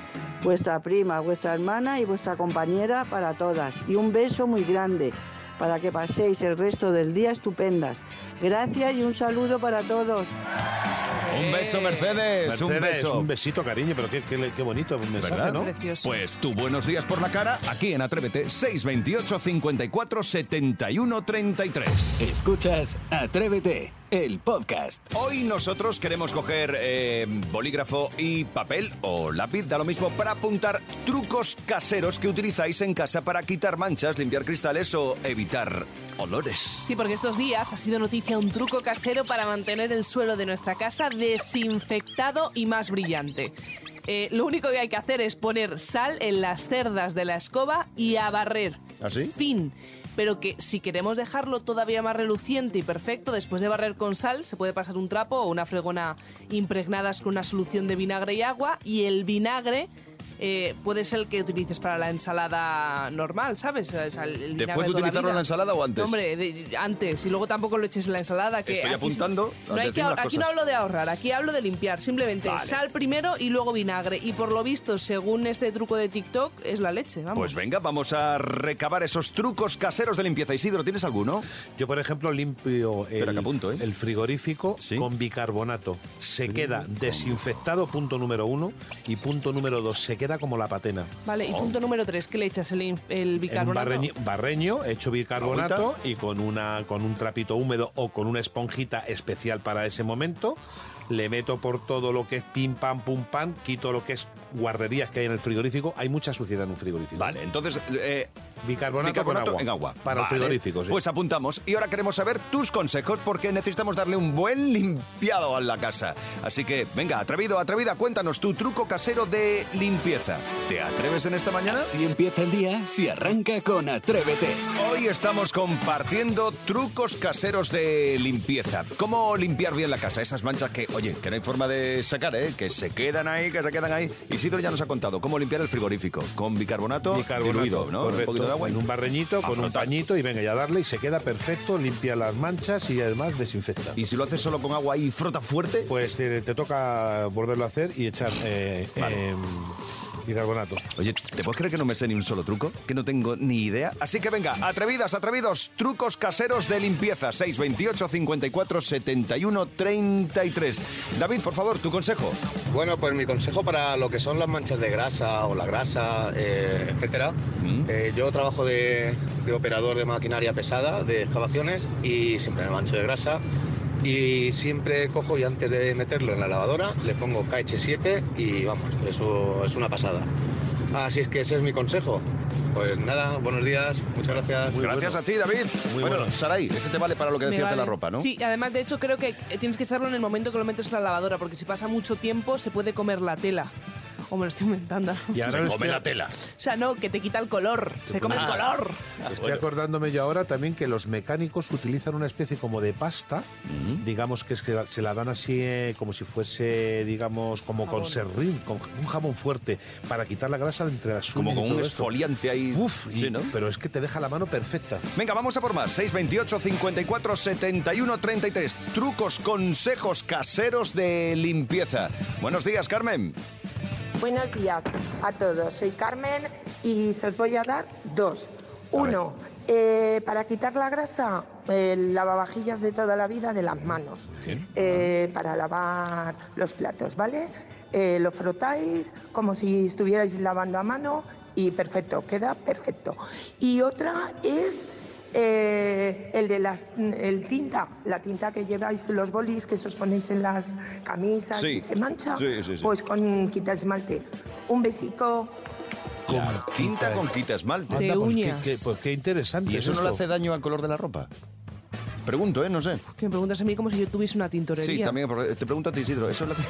vuestra 0.42 0.80
prima, 0.80 1.20
vuestra 1.20 1.54
hermana 1.54 2.00
y 2.00 2.04
vuestra 2.04 2.36
compañera 2.36 3.06
para 3.06 3.32
todas. 3.32 3.74
Y 3.88 3.94
un 3.94 4.12
beso 4.12 4.46
muy 4.46 4.62
grande 4.62 5.10
para 5.58 5.80
que 5.80 5.92
paséis 5.92 6.42
el 6.42 6.56
resto 6.56 6.92
del 6.92 7.14
día 7.14 7.30
estupendas. 7.30 7.96
Gracias 8.42 8.94
y 8.94 9.02
un 9.02 9.14
saludo 9.14 9.58
para 9.58 9.82
todos. 9.82 10.26
Un 11.38 11.52
beso, 11.52 11.80
Mercedes. 11.80 12.60
un 12.60 12.80
beso. 12.80 13.18
un 13.18 13.26
besito, 13.26 13.64
cariño, 13.64 13.94
pero 13.96 14.08
qué, 14.08 14.22
qué, 14.22 14.52
qué 14.54 14.62
bonito 14.62 14.98
mensaje, 14.98 15.34
¿Verdad? 15.34 15.52
¿no? 15.52 15.64
Precioso. 15.64 16.08
Pues 16.08 16.36
tu 16.36 16.54
buenos 16.54 16.86
días 16.86 17.04
por 17.06 17.20
la 17.20 17.30
cara, 17.30 17.58
aquí 17.68 17.92
en 17.92 18.02
Atrévete, 18.02 18.48
628 18.48 19.38
54 19.38 20.22
71 20.22 21.22
33. 21.24 22.20
Escuchas 22.20 22.96
Atrévete, 23.10 23.92
el 24.14 24.38
podcast. 24.38 25.02
Hoy 25.14 25.42
nosotros 25.42 25.98
queremos 25.98 26.32
coger 26.32 26.76
eh, 26.78 27.26
bolígrafo 27.50 28.10
y 28.16 28.44
papel 28.44 28.92
o 29.00 29.32
lápiz, 29.32 29.64
da 29.64 29.76
lo 29.76 29.84
mismo, 29.84 30.08
para 30.10 30.32
apuntar 30.32 30.80
trucos 31.04 31.56
caseros 31.66 32.20
que 32.20 32.28
utilizáis 32.28 32.80
en 32.80 32.94
casa 32.94 33.22
para 33.22 33.42
quitar 33.42 33.76
manchas, 33.76 34.16
limpiar 34.18 34.44
cristales 34.44 34.94
o 34.94 35.18
evitar 35.24 35.84
olores. 36.18 36.84
Sí, 36.86 36.94
porque 36.94 37.14
estos 37.14 37.36
días 37.36 37.72
ha 37.72 37.76
sido 37.76 37.98
noticia 37.98 38.38
un 38.38 38.50
truco 38.50 38.82
casero 38.82 39.24
para 39.24 39.46
mantener 39.46 39.90
el 39.90 40.04
suelo 40.04 40.36
de 40.36 40.46
nuestra 40.46 40.76
casa 40.76 41.08
desinfectado 41.10 42.52
y 42.54 42.66
más 42.66 42.90
brillante. 42.90 43.52
Eh, 44.06 44.28
lo 44.30 44.46
único 44.46 44.70
que 44.70 44.78
hay 44.78 44.88
que 44.88 44.96
hacer 44.96 45.20
es 45.20 45.34
poner 45.34 45.78
sal 45.80 46.18
en 46.20 46.40
las 46.40 46.68
cerdas 46.68 47.14
de 47.14 47.24
la 47.24 47.36
escoba 47.36 47.88
y 47.96 48.16
a 48.16 48.30
barrer. 48.30 48.78
¿Ah, 49.02 49.10
sí? 49.10 49.30
Fin. 49.34 49.72
Pero 50.16 50.40
que 50.40 50.54
si 50.58 50.80
queremos 50.80 51.16
dejarlo 51.16 51.60
todavía 51.60 52.02
más 52.02 52.16
reluciente 52.16 52.78
y 52.78 52.82
perfecto, 52.82 53.32
después 53.32 53.60
de 53.60 53.68
barrer 53.68 53.94
con 53.94 54.14
sal, 54.14 54.44
se 54.44 54.56
puede 54.56 54.72
pasar 54.72 54.96
un 54.96 55.08
trapo 55.08 55.36
o 55.36 55.48
una 55.48 55.66
fregona 55.66 56.16
impregnadas 56.50 57.20
con 57.20 57.32
una 57.32 57.44
solución 57.44 57.88
de 57.88 57.96
vinagre 57.96 58.34
y 58.34 58.42
agua. 58.42 58.78
Y 58.84 59.04
el 59.04 59.24
vinagre 59.24 59.88
eh, 60.38 60.74
puede 60.84 61.04
ser 61.04 61.20
el 61.20 61.26
que 61.28 61.40
utilices 61.40 61.78
para 61.80 61.98
la 61.98 62.10
ensalada 62.10 63.10
normal, 63.10 63.56
¿sabes? 63.56 63.92
O 63.94 64.10
sea, 64.10 64.24
el- 64.24 64.56
¿Después 64.56 64.86
de 64.86 64.92
utilizarlo 64.92 65.28
en 65.28 65.34
la 65.36 65.40
ensalada 65.40 65.74
o 65.74 65.82
antes? 65.84 65.98
No, 65.98 66.04
hombre, 66.06 66.36
de- 66.36 66.76
antes. 66.76 67.24
Y 67.26 67.30
luego 67.30 67.46
tampoco 67.46 67.78
lo 67.78 67.86
eches 67.86 68.06
en 68.06 68.12
la 68.12 68.18
ensalada. 68.18 68.62
Que 68.62 68.74
Estoy 68.74 68.90
aquí- 68.90 68.94
apuntando 68.96 69.52
No 69.68 69.74
hay 69.76 69.92
que, 69.92 70.02
aquí 70.02 70.38
no 70.38 70.46
hablo 70.46 70.64
de 70.64 70.74
ahorrar, 70.74 71.08
aquí 71.08 71.32
hablo 71.32 71.52
de 71.52 71.62
limpiar. 71.62 72.00
Simplemente 72.02 72.48
Vale. 72.48 72.66
sal 72.66 72.90
primero 72.90 73.34
y 73.38 73.50
luego 73.50 73.72
vinagre. 73.72 74.18
Y 74.22 74.32
por 74.32 74.50
lo 74.52 74.62
visto, 74.62 74.98
según 74.98 75.46
este 75.46 75.70
truco 75.72 75.96
de 75.96 76.08
TikTok, 76.08 76.52
es 76.64 76.80
la 76.80 76.92
leche. 76.92 77.22
Vamos. 77.22 77.38
Pues 77.38 77.54
venga, 77.54 77.78
vamos 77.78 78.12
a 78.12 78.38
recabar 78.38 79.02
esos 79.02 79.32
trucos 79.32 79.76
caseros 79.76 80.16
de 80.16 80.22
limpieza. 80.24 80.54
Isidro, 80.54 80.82
¿tienes 80.84 81.04
alguno? 81.04 81.42
Yo, 81.78 81.86
por 81.86 81.98
ejemplo, 81.98 82.32
limpio 82.32 83.02
Espera 83.04 83.26
el, 83.30 83.32
que 83.34 83.38
apunto, 83.40 83.72
¿eh? 83.72 83.78
el 83.80 83.94
frigorífico 83.94 84.76
Sí. 84.80 84.96
con 84.96 85.16
bicarbonato. 85.18 85.96
Se 86.18 86.48
queda 86.48 86.84
desinfectado, 86.88 87.86
punto 87.86 88.18
número 88.18 88.46
uno. 88.46 88.72
Y 89.06 89.16
punto 89.16 89.52
número 89.52 89.80
dos, 89.80 89.98
se 90.00 90.13
queda 90.16 90.38
como 90.38 90.56
la 90.56 90.68
patena. 90.68 91.04
Vale, 91.26 91.46
y 91.46 91.52
punto 91.52 91.80
número 91.80 92.04
tres, 92.04 92.28
¿qué 92.28 92.38
le 92.38 92.46
echas? 92.46 92.72
¿El, 92.72 93.38
bicarbonato? 93.38 93.74
barreño, 93.74 94.12
barreño, 94.24 94.84
hecho 94.84 95.10
bicarbonato 95.10 95.94
y 96.04 96.14
con, 96.14 96.40
una, 96.40 96.84
con 96.86 97.02
un 97.02 97.14
trapito 97.14 97.56
húmedo 97.56 97.92
o 97.94 98.08
con 98.08 98.26
una 98.26 98.40
esponjita 98.40 99.00
especial 99.00 99.60
para 99.60 99.86
ese 99.86 100.02
momento. 100.02 100.56
Le 101.10 101.28
meto 101.28 101.58
por 101.58 101.84
todo 101.84 102.12
lo 102.12 102.26
que 102.26 102.36
es 102.36 102.44
pim, 102.52 102.74
pam, 102.74 103.00
pum, 103.00 103.24
pam, 103.24 103.54
quito 103.64 103.92
lo 103.92 104.04
que 104.04 104.14
es 104.14 104.28
guarrerías 104.52 105.10
que 105.10 105.20
hay 105.20 105.26
en 105.26 105.32
el 105.32 105.38
frigorífico. 105.38 105.94
Hay 105.96 106.08
mucha 106.08 106.32
suciedad 106.32 106.64
en 106.64 106.70
un 106.70 106.76
frigorífico. 106.76 107.18
Vale, 107.18 107.42
entonces... 107.42 107.80
eh, 107.90 108.28
Bicarbonato, 108.66 109.12
bicarbonato 109.12 109.52
con 109.52 109.60
en 109.60 109.68
agua. 109.68 109.94
Para 110.02 110.22
Vale, 110.22 110.36
el 110.36 110.38
frigorífico, 110.40 110.84
sí. 110.84 110.90
Pues 110.90 111.06
apuntamos. 111.06 111.60
Y 111.66 111.74
ahora 111.74 111.88
queremos 111.88 112.16
saber 112.16 112.38
tus 112.50 112.70
consejos 112.70 113.20
porque 113.22 113.52
necesitamos 113.52 113.94
darle 113.94 114.16
un 114.16 114.34
buen 114.34 114.72
limpiado 114.72 115.54
a 115.54 115.60
la 115.60 115.76
casa. 115.76 116.14
Así 116.42 116.64
que, 116.64 116.86
venga, 116.94 117.18
atrevido, 117.20 117.58
atrevida, 117.58 117.94
cuéntanos 117.94 118.40
tu 118.40 118.54
truco 118.54 118.86
casero 118.88 119.26
de 119.26 119.66
limpieza. 119.74 120.38
¿Te 120.68 120.80
atreves 120.80 121.26
en 121.26 121.34
esta 121.34 121.50
mañana? 121.50 121.80
Así 121.80 122.04
empieza 122.04 122.42
el 122.42 122.50
día 122.52 122.86
si 122.86 123.08
arranca 123.08 123.60
con 123.60 123.88
Atrévete. 123.88 124.48
Hoy 124.90 125.08
estamos 125.08 125.52
compartiendo 125.52 126.50
trucos 126.66 127.18
caseros 127.18 127.70
de 127.70 128.16
limpieza. 128.18 128.84
¿Cómo 128.96 129.36
limpiar 129.36 129.74
bien 129.74 129.90
la 129.90 129.98
casa? 129.98 130.22
Esas 130.22 130.42
manchas 130.42 130.70
que, 130.70 130.86
oye, 130.94 131.14
que 131.22 131.30
no 131.30 131.36
hay 131.36 131.42
forma 131.42 131.68
de 131.68 132.02
sacar, 132.02 132.34
¿eh? 132.36 132.54
Que 132.56 132.70
se 132.70 132.90
quedan 132.90 133.28
ahí, 133.28 133.50
que 133.50 133.62
se 133.62 133.70
quedan 133.70 133.92
ahí. 133.92 134.10
Isidro 134.30 134.60
ya 134.60 134.70
nos 134.70 134.80
ha 134.80 134.86
contado 134.86 135.20
cómo 135.20 135.38
limpiar 135.38 135.60
el 135.60 135.68
frigorífico. 135.68 136.22
Con 136.34 136.56
bicarbonato, 136.58 137.16
Bicarbonato, 137.16 137.52
diluido, 137.52 137.90
¿no? 137.90 138.00
Un 138.00 138.04
correcto, 138.10 138.26
poquito 138.26 138.46
de 138.46 138.52
agua. 138.52 138.68
en 138.68 138.76
un 138.76 138.86
barreñito, 138.86 139.38
a 139.38 139.42
con 139.42 139.58
un 139.60 139.72
pañito 139.72 140.16
y 140.16 140.22
venga, 140.22 140.42
ya 140.42 140.54
darle 140.54 140.80
y 140.80 140.84
se 140.84 140.98
queda 140.98 141.20
perfecto, 141.20 141.78
limpia 141.78 142.16
las 142.16 142.34
manchas 142.36 142.88
y 142.90 143.00
además 143.00 143.38
desinfecta. 143.38 143.92
Y 143.96 144.06
si 144.06 144.16
lo 144.16 144.24
haces 144.24 144.40
solo 144.40 144.58
con 144.60 144.72
agua 144.72 144.96
y 144.96 145.10
frota 145.10 145.40
fuerte, 145.40 145.84
Pues 145.88 146.16
te, 146.16 146.40
te 146.42 146.54
toca 146.54 147.26
volverlo 147.26 147.64
a 147.64 147.66
hacer 147.68 147.92
y 147.96 148.06
echar 148.06 148.30
eh, 148.44 148.88
em, 148.96 149.36
bicarbonato. 150.26 150.76
Oye, 150.98 151.12
¿te 151.14 151.42
puedes 151.42 151.56
creer 151.56 151.70
que 151.70 151.78
no 151.78 151.84
me 151.84 151.94
sé 151.94 152.08
ni 152.08 152.14
un 152.14 152.22
solo 152.22 152.42
truco? 152.42 152.72
Que 152.86 152.94
no 152.94 153.04
tengo 153.04 153.36
ni 153.36 153.62
idea. 153.62 153.92
Así 154.00 154.20
que 154.20 154.30
venga, 154.30 154.56
atrevidas, 154.60 155.14
atrevidos, 155.14 155.70
trucos 155.76 156.16
caseros 156.16 156.68
de 156.68 156.80
limpieza. 156.80 157.32
628 157.32 158.08
54 158.08 158.80
71 158.80 159.66
33. 159.66 160.82
David, 161.18 161.40
por 161.40 161.54
favor, 161.54 161.78
tu 161.78 161.90
consejo. 161.90 162.32
Bueno, 162.72 162.96
pues 162.96 163.14
mi 163.14 163.26
consejo 163.26 163.62
para 163.62 163.96
lo 163.96 164.10
que 164.10 164.20
son 164.20 164.38
las 164.38 164.48
manchas 164.48 164.80
de 164.80 164.90
grasa 164.90 165.46
o 165.46 165.54
la 165.54 165.66
grasa, 165.66 166.32
eh, 166.34 166.88
etcétera. 166.90 167.32
Mm. 167.32 167.84
Eh, 167.88 168.12
yo 168.16 168.30
trabajo 168.32 168.64
de, 168.64 169.14
de 169.46 169.52
operador 169.52 169.96
de 169.96 170.04
maquinaria 170.04 170.52
pesada, 170.52 171.04
de 171.04 171.22
excavaciones, 171.22 171.88
y 172.02 172.38
siempre 172.38 172.64
me 172.64 172.70
mancho 172.70 172.96
de 172.96 173.02
grasa. 173.02 173.40
Y 174.04 174.52
siempre 174.52 175.08
cojo 175.08 175.38
y 175.38 175.44
antes 175.44 175.70
de 175.70 175.94
meterlo 175.94 176.34
en 176.34 176.40
la 176.40 176.48
lavadora 176.48 176.92
le 177.04 177.14
pongo 177.14 177.44
KH7 177.44 178.22
y 178.36 178.64
vamos, 178.64 178.84
eso 179.08 179.64
es 179.64 179.74
una 179.76 179.88
pasada. 179.88 180.20
Así 180.94 181.20
es 181.20 181.28
que 181.28 181.40
ese 181.40 181.56
es 181.56 181.62
mi 181.62 181.72
consejo. 181.72 182.20
Pues 182.74 182.98
nada, 182.98 183.38
buenos 183.38 183.64
días, 183.64 184.02
muchas 184.16 184.34
gracias. 184.34 184.78
Gracias 184.78 185.14
a 185.14 185.22
ti, 185.22 185.34
David. 185.34 185.66
Muy 185.92 186.02
bueno, 186.02 186.16
bueno. 186.18 186.32
Saray, 186.32 186.66
ese 186.66 186.90
te 186.90 186.98
vale 186.98 187.16
para 187.16 187.30
lo 187.30 187.38
que 187.38 187.46
decías 187.46 187.70
de 187.70 187.76
la 187.76 187.84
ropa, 187.84 188.10
¿no? 188.10 188.20
Sí, 188.20 188.36
además 188.44 188.72
de 188.72 188.80
hecho 188.80 188.98
creo 188.98 189.16
que 189.16 189.34
tienes 189.58 189.76
que 189.76 189.84
echarlo 189.84 190.08
en 190.08 190.14
el 190.14 190.20
momento 190.20 190.52
que 190.52 190.58
lo 190.58 190.64
metes 190.64 190.88
en 190.88 190.94
la 190.94 191.00
lavadora, 191.00 191.38
porque 191.38 191.56
si 191.56 191.64
pasa 191.64 191.88
mucho 191.88 192.16
tiempo 192.16 192.58
se 192.58 192.70
puede 192.70 192.92
comer 192.92 193.22
la 193.22 193.36
tela. 193.36 193.68
O 194.30 194.36
me 194.36 194.44
lo 194.44 194.48
estoy 194.48 194.66
inventando. 194.66 195.14
Y 195.34 195.40
ahora 195.40 195.52
Se 195.52 195.58
come 195.58 195.72
estoy- 195.74 195.88
la 195.88 196.02
tela. 196.02 196.28
O 196.28 196.60
sea, 196.60 196.76
no, 196.76 196.94
que 196.94 197.10
te 197.10 197.20
quita 197.20 197.38
el 197.38 197.48
color. 197.48 197.92
Se 198.08 198.20
come 198.20 198.36
el 198.36 198.44
color. 198.46 198.90
Estoy 199.32 199.52
acordándome 199.52 200.10
yo 200.12 200.22
ahora 200.22 200.44
también 200.44 200.74
que 200.74 200.86
los 200.88 201.06
mecánicos 201.06 201.70
utilizan 201.70 202.14
una 202.14 202.26
especie 202.26 202.56
como 202.56 202.80
de 202.80 202.92
pasta, 202.92 203.42
digamos 204.04 204.44
que 204.44 204.54
es 204.54 204.62
que 204.62 204.86
se 204.86 205.02
la 205.02 205.14
dan 205.14 205.28
así 205.28 205.58
eh, 205.60 205.94
como 205.98 206.12
si 206.12 206.24
fuese, 206.24 207.04
digamos, 207.04 207.62
como 207.62 207.86
con 207.86 208.04
Jabón. 208.04 208.10
serrín, 208.10 208.58
con 208.58 208.78
un 209.00 209.06
jabón 209.06 209.34
fuerte, 209.34 209.78
para 210.08 210.26
quitar 210.26 210.50
la 210.50 210.56
grasa 210.58 210.84
de 210.84 210.92
entre 210.92 211.14
las 211.14 211.30
Como 211.30 211.54
con 211.54 211.64
un 211.64 211.70
esto. 211.72 211.82
esfoliante 211.86 212.50
ahí. 212.50 212.74
Uf, 212.76 213.08
y- 213.14 213.20
Sí, 213.22 213.30
¿no? 213.30 213.40
pero 213.52 213.68
es 213.68 213.78
que 213.78 213.88
te 213.88 214.00
deja 214.00 214.20
la 214.20 214.28
mano 214.28 214.46
perfecta. 214.46 214.98
Venga, 215.16 215.34
vamos 215.34 215.56
a 215.56 215.60
por 215.60 215.72
más. 215.74 215.92
628 215.92 216.60
54 216.60 217.36
71 217.36 218.18
33. 218.18 218.76
Trucos, 218.94 219.38
consejos 219.40 220.22
caseros 220.22 220.94
de 220.94 221.34
limpieza. 221.36 222.08
Buenos 222.40 222.64
días, 222.64 222.88
Carmen. 222.88 223.32
Buenos 224.24 224.50
días 224.54 224.82
a 225.20 225.32
todos. 225.32 225.74
Soy 225.74 225.90
Carmen 225.90 226.44
y 226.82 227.12
se 227.12 227.26
os 227.26 227.36
voy 227.36 227.56
a 227.56 227.62
dar 227.62 227.84
dos. 228.16 228.48
Uno, 228.90 229.34
eh, 229.68 230.22
para 230.24 230.44
quitar 230.44 230.74
la 230.74 230.88
grasa, 230.88 231.44
el 231.68 232.14
lavavajillas 232.14 232.80
de 232.80 232.90
toda 232.92 233.16
la 233.16 233.26
vida 233.26 233.52
de 233.52 233.60
las 233.60 233.84
manos. 233.84 234.18
Eh, 234.76 235.30
para 235.34 235.54
lavar 235.56 236.36
los 236.56 236.72
platos, 236.72 237.16
¿vale? 237.16 237.48
Eh, 237.92 238.18
lo 238.18 238.32
frotáis 238.32 239.12
como 239.30 239.54
si 239.54 239.88
estuvierais 239.88 240.40
lavando 240.40 240.78
a 240.78 240.82
mano 240.82 241.22
y 241.54 241.70
perfecto, 241.72 242.26
queda 242.26 242.54
perfecto. 242.54 243.14
Y 243.60 243.82
otra 243.82 244.32
es 244.42 244.86
eh, 245.34 246.30
el 246.32 246.46
de 246.48 246.58
las, 246.60 246.80
el 246.96 247.46
tinta, 247.48 247.88
la 248.04 248.20
tinta 248.22 248.52
que 248.52 248.64
lleváis 248.64 249.08
los 249.08 249.30
bolis 249.30 249.66
que 249.66 249.74
os 249.74 249.94
ponéis 249.96 250.30
en 250.30 250.42
las 250.42 250.64
camisas 251.02 251.60
Sí. 251.60 251.66
y 251.68 251.80
se 251.80 251.96
mancha, 251.96 252.36
Sí, 252.36 252.62
sí, 252.62 252.76
sí. 252.76 252.82
pues 252.82 253.02
con 253.02 253.48
quita 253.50 253.72
esmalte. 253.72 254.20
Un 254.68 254.82
besico. 254.82 255.48
La 256.28 256.64
tinta 256.76 257.12
con 257.12 257.28
quita 257.28 257.54
esmalte. 257.56 257.98
De 257.98 258.04
Anda, 258.10 258.14
pues, 258.14 258.34
uñas. 258.34 258.62
qué, 258.64 258.72
qué- 258.72 258.78
pues 258.82 258.98
qué 258.98 259.12
interesante. 259.12 259.72
¿Y 259.72 259.76
es 259.76 259.86
eso 259.88 259.92
no 259.94 260.02
le 260.02 260.14
hace 260.14 260.26
daño 260.26 260.54
al 260.54 260.60
color 260.60 260.80
de 260.80 260.88
la 260.88 260.96
ropa? 260.96 261.28
Pregunto, 262.24 262.64
¿eh? 262.64 262.70
No 262.70 262.80
sé. 262.80 262.98
Que 263.16 263.26
me 263.26 263.30
preguntas 263.30 263.60
a 263.60 263.64
mí 263.64 263.76
como 263.76 263.90
si 263.90 263.98
yo 263.98 264.08
tuviese 264.08 264.36
una 264.38 264.48
tintorería. 264.48 264.96
Sí, 264.96 265.02
también, 265.02 265.28
te 265.56 265.66
pregunto 265.66 265.90
a 265.90 265.92
ti, 265.92 266.00
Isidro. 266.00 266.28
¿Eso 266.28 266.46
lo 266.46 266.52
hace- 266.52 266.62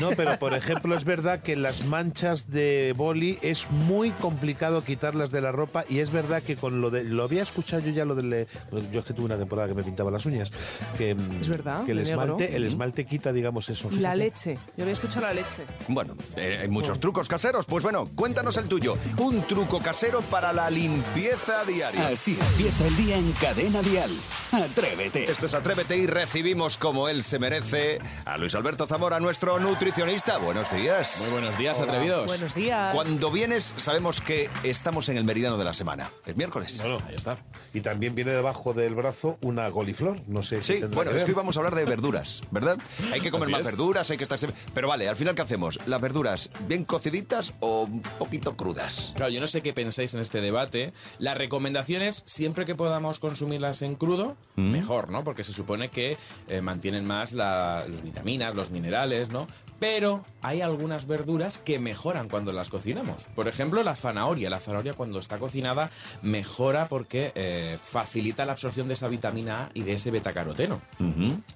No, 0.00 0.10
pero 0.16 0.38
por 0.38 0.54
ejemplo 0.54 0.96
es 0.96 1.04
verdad 1.04 1.42
que 1.42 1.56
las 1.56 1.84
manchas 1.84 2.50
de 2.50 2.94
boli 2.96 3.38
es 3.42 3.70
muy 3.70 4.10
complicado 4.12 4.82
quitarlas 4.84 5.30
de 5.30 5.40
la 5.40 5.52
ropa 5.52 5.84
y 5.88 5.98
es 5.98 6.10
verdad 6.10 6.42
que 6.42 6.56
con 6.56 6.80
lo 6.80 6.90
de 6.90 7.04
lo 7.04 7.24
había 7.24 7.42
escuchado 7.42 7.82
yo 7.82 7.90
ya 7.92 8.04
lo 8.04 8.14
del 8.14 8.46
yo 8.90 9.00
es 9.00 9.06
que 9.06 9.12
tuve 9.12 9.26
una 9.26 9.36
temporada 9.36 9.68
que 9.68 9.74
me 9.74 9.82
pintaba 9.82 10.10
las 10.10 10.24
uñas 10.26 10.50
que 10.96 11.14
mm, 11.14 11.40
Es 11.42 11.48
verdad, 11.48 11.84
que 11.84 11.92
el 11.92 11.98
negro. 11.98 12.22
esmalte 12.22 12.56
el 12.56 12.64
esmalte 12.64 13.04
quita 13.04 13.32
digamos 13.32 13.68
eso. 13.68 13.88
Y 13.90 13.96
la 13.96 14.12
fíjate. 14.12 14.16
leche. 14.18 14.58
Yo 14.76 14.84
había 14.84 14.92
escuchado 14.94 15.26
la 15.26 15.34
leche. 15.34 15.64
Bueno, 15.88 16.14
eh, 16.36 16.58
hay 16.62 16.68
muchos 16.68 16.98
trucos 17.00 17.28
caseros. 17.28 17.66
Pues 17.66 17.82
bueno, 17.82 18.08
cuéntanos 18.14 18.56
el 18.56 18.68
tuyo. 18.68 18.96
Un 19.18 19.42
truco 19.42 19.78
casero 19.80 20.20
para 20.22 20.52
la 20.52 20.70
limpieza 20.70 21.64
diaria. 21.64 22.08
Así 22.08 22.38
empieza 22.52 22.86
el 22.86 22.96
día 22.96 23.16
en 23.18 23.32
Cadena 23.32 23.82
Dial. 23.82 24.10
Atrévete. 24.52 25.01
Esto 25.06 25.46
es 25.46 25.54
Atrévete 25.54 25.96
y 25.96 26.06
recibimos 26.06 26.76
como 26.76 27.08
él 27.08 27.24
se 27.24 27.40
merece 27.40 27.98
a 28.24 28.36
Luis 28.38 28.54
Alberto 28.54 28.86
Zamora, 28.86 29.18
nuestro 29.18 29.58
nutricionista. 29.58 30.38
Buenos 30.38 30.72
días. 30.72 31.18
Muy 31.22 31.30
buenos 31.32 31.58
días, 31.58 31.80
atrevidos. 31.80 32.26
Buenos 32.26 32.54
días. 32.54 32.94
Cuando 32.94 33.30
vienes, 33.32 33.64
sabemos 33.78 34.20
que 34.20 34.48
estamos 34.62 35.08
en 35.08 35.16
el 35.16 35.24
meridiano 35.24 35.58
de 35.58 35.64
la 35.64 35.74
semana. 35.74 36.08
Es 36.24 36.36
miércoles. 36.36 36.78
Bueno, 36.80 36.98
Ahí 37.08 37.16
está. 37.16 37.36
y 37.74 37.80
también 37.80 38.14
viene 38.14 38.30
debajo 38.30 38.74
del 38.74 38.94
brazo 38.94 39.38
una 39.40 39.68
goliflor, 39.70 40.18
no 40.28 40.42
sé 40.44 40.56
qué 40.56 40.62
Sí, 40.62 40.80
bueno, 40.92 41.10
que 41.10 41.16
es 41.18 41.24
que 41.24 41.32
hoy 41.32 41.36
vamos 41.36 41.56
a 41.56 41.60
hablar 41.60 41.74
de 41.74 41.84
verduras, 41.84 42.42
¿verdad? 42.52 42.78
Hay 43.12 43.20
que 43.20 43.32
comer 43.32 43.46
Así 43.46 43.52
más 43.52 43.60
es. 43.62 43.66
verduras, 43.66 44.08
hay 44.10 44.18
que 44.18 44.22
estar... 44.24 44.38
siempre- 44.38 44.60
Pero 44.72 44.86
vale, 44.86 45.08
al 45.08 45.16
final, 45.16 45.34
¿qué 45.34 45.42
hacemos? 45.42 45.80
¿Las 45.86 46.00
verduras 46.00 46.50
bien 46.68 46.84
cociditas 46.84 47.54
o 47.58 47.82
un 47.82 48.02
poquito 48.20 48.56
crudas? 48.56 49.12
Claro, 49.16 49.32
yo 49.32 49.40
no 49.40 49.48
sé 49.48 49.62
qué 49.62 49.72
pensáis 49.72 50.14
en 50.14 50.20
este 50.20 50.40
debate. 50.40 50.92
La 51.18 51.34
recomendación 51.34 52.02
es, 52.02 52.22
siempre 52.26 52.64
que 52.66 52.76
podamos 52.76 53.18
consumirlas 53.18 53.82
en 53.82 53.96
crudo, 53.96 54.36
mejor, 54.54 54.91
¿no? 55.10 55.24
Porque 55.24 55.44
se 55.44 55.52
supone 55.52 55.88
que 55.88 56.16
eh, 56.48 56.60
mantienen 56.60 57.06
más 57.06 57.32
la- 57.32 57.84
las 57.88 58.02
vitaminas, 58.02 58.54
los 58.54 58.70
minerales, 58.70 59.30
¿no? 59.30 59.46
Pero 59.80 60.24
hay 60.42 60.60
algunas 60.60 61.06
verduras 61.06 61.58
que 61.58 61.78
mejoran 61.80 62.28
cuando 62.28 62.52
las 62.52 62.68
cocinamos. 62.68 63.24
Por 63.34 63.48
ejemplo, 63.48 63.82
la 63.82 63.96
zanahoria. 63.96 64.48
La 64.50 64.60
zanahoria 64.60 64.94
cuando 64.94 65.18
está 65.18 65.38
cocinada 65.38 65.90
mejora 66.22 66.88
porque 66.88 67.32
eh, 67.34 67.78
facilita 67.82 68.44
la 68.44 68.52
absorción 68.52 68.86
de 68.86 68.94
esa 68.94 69.08
vitamina 69.08 69.64
A 69.64 69.70
y 69.74 69.82
de 69.82 69.94
ese 69.94 70.10
betacaroteno. 70.12 70.80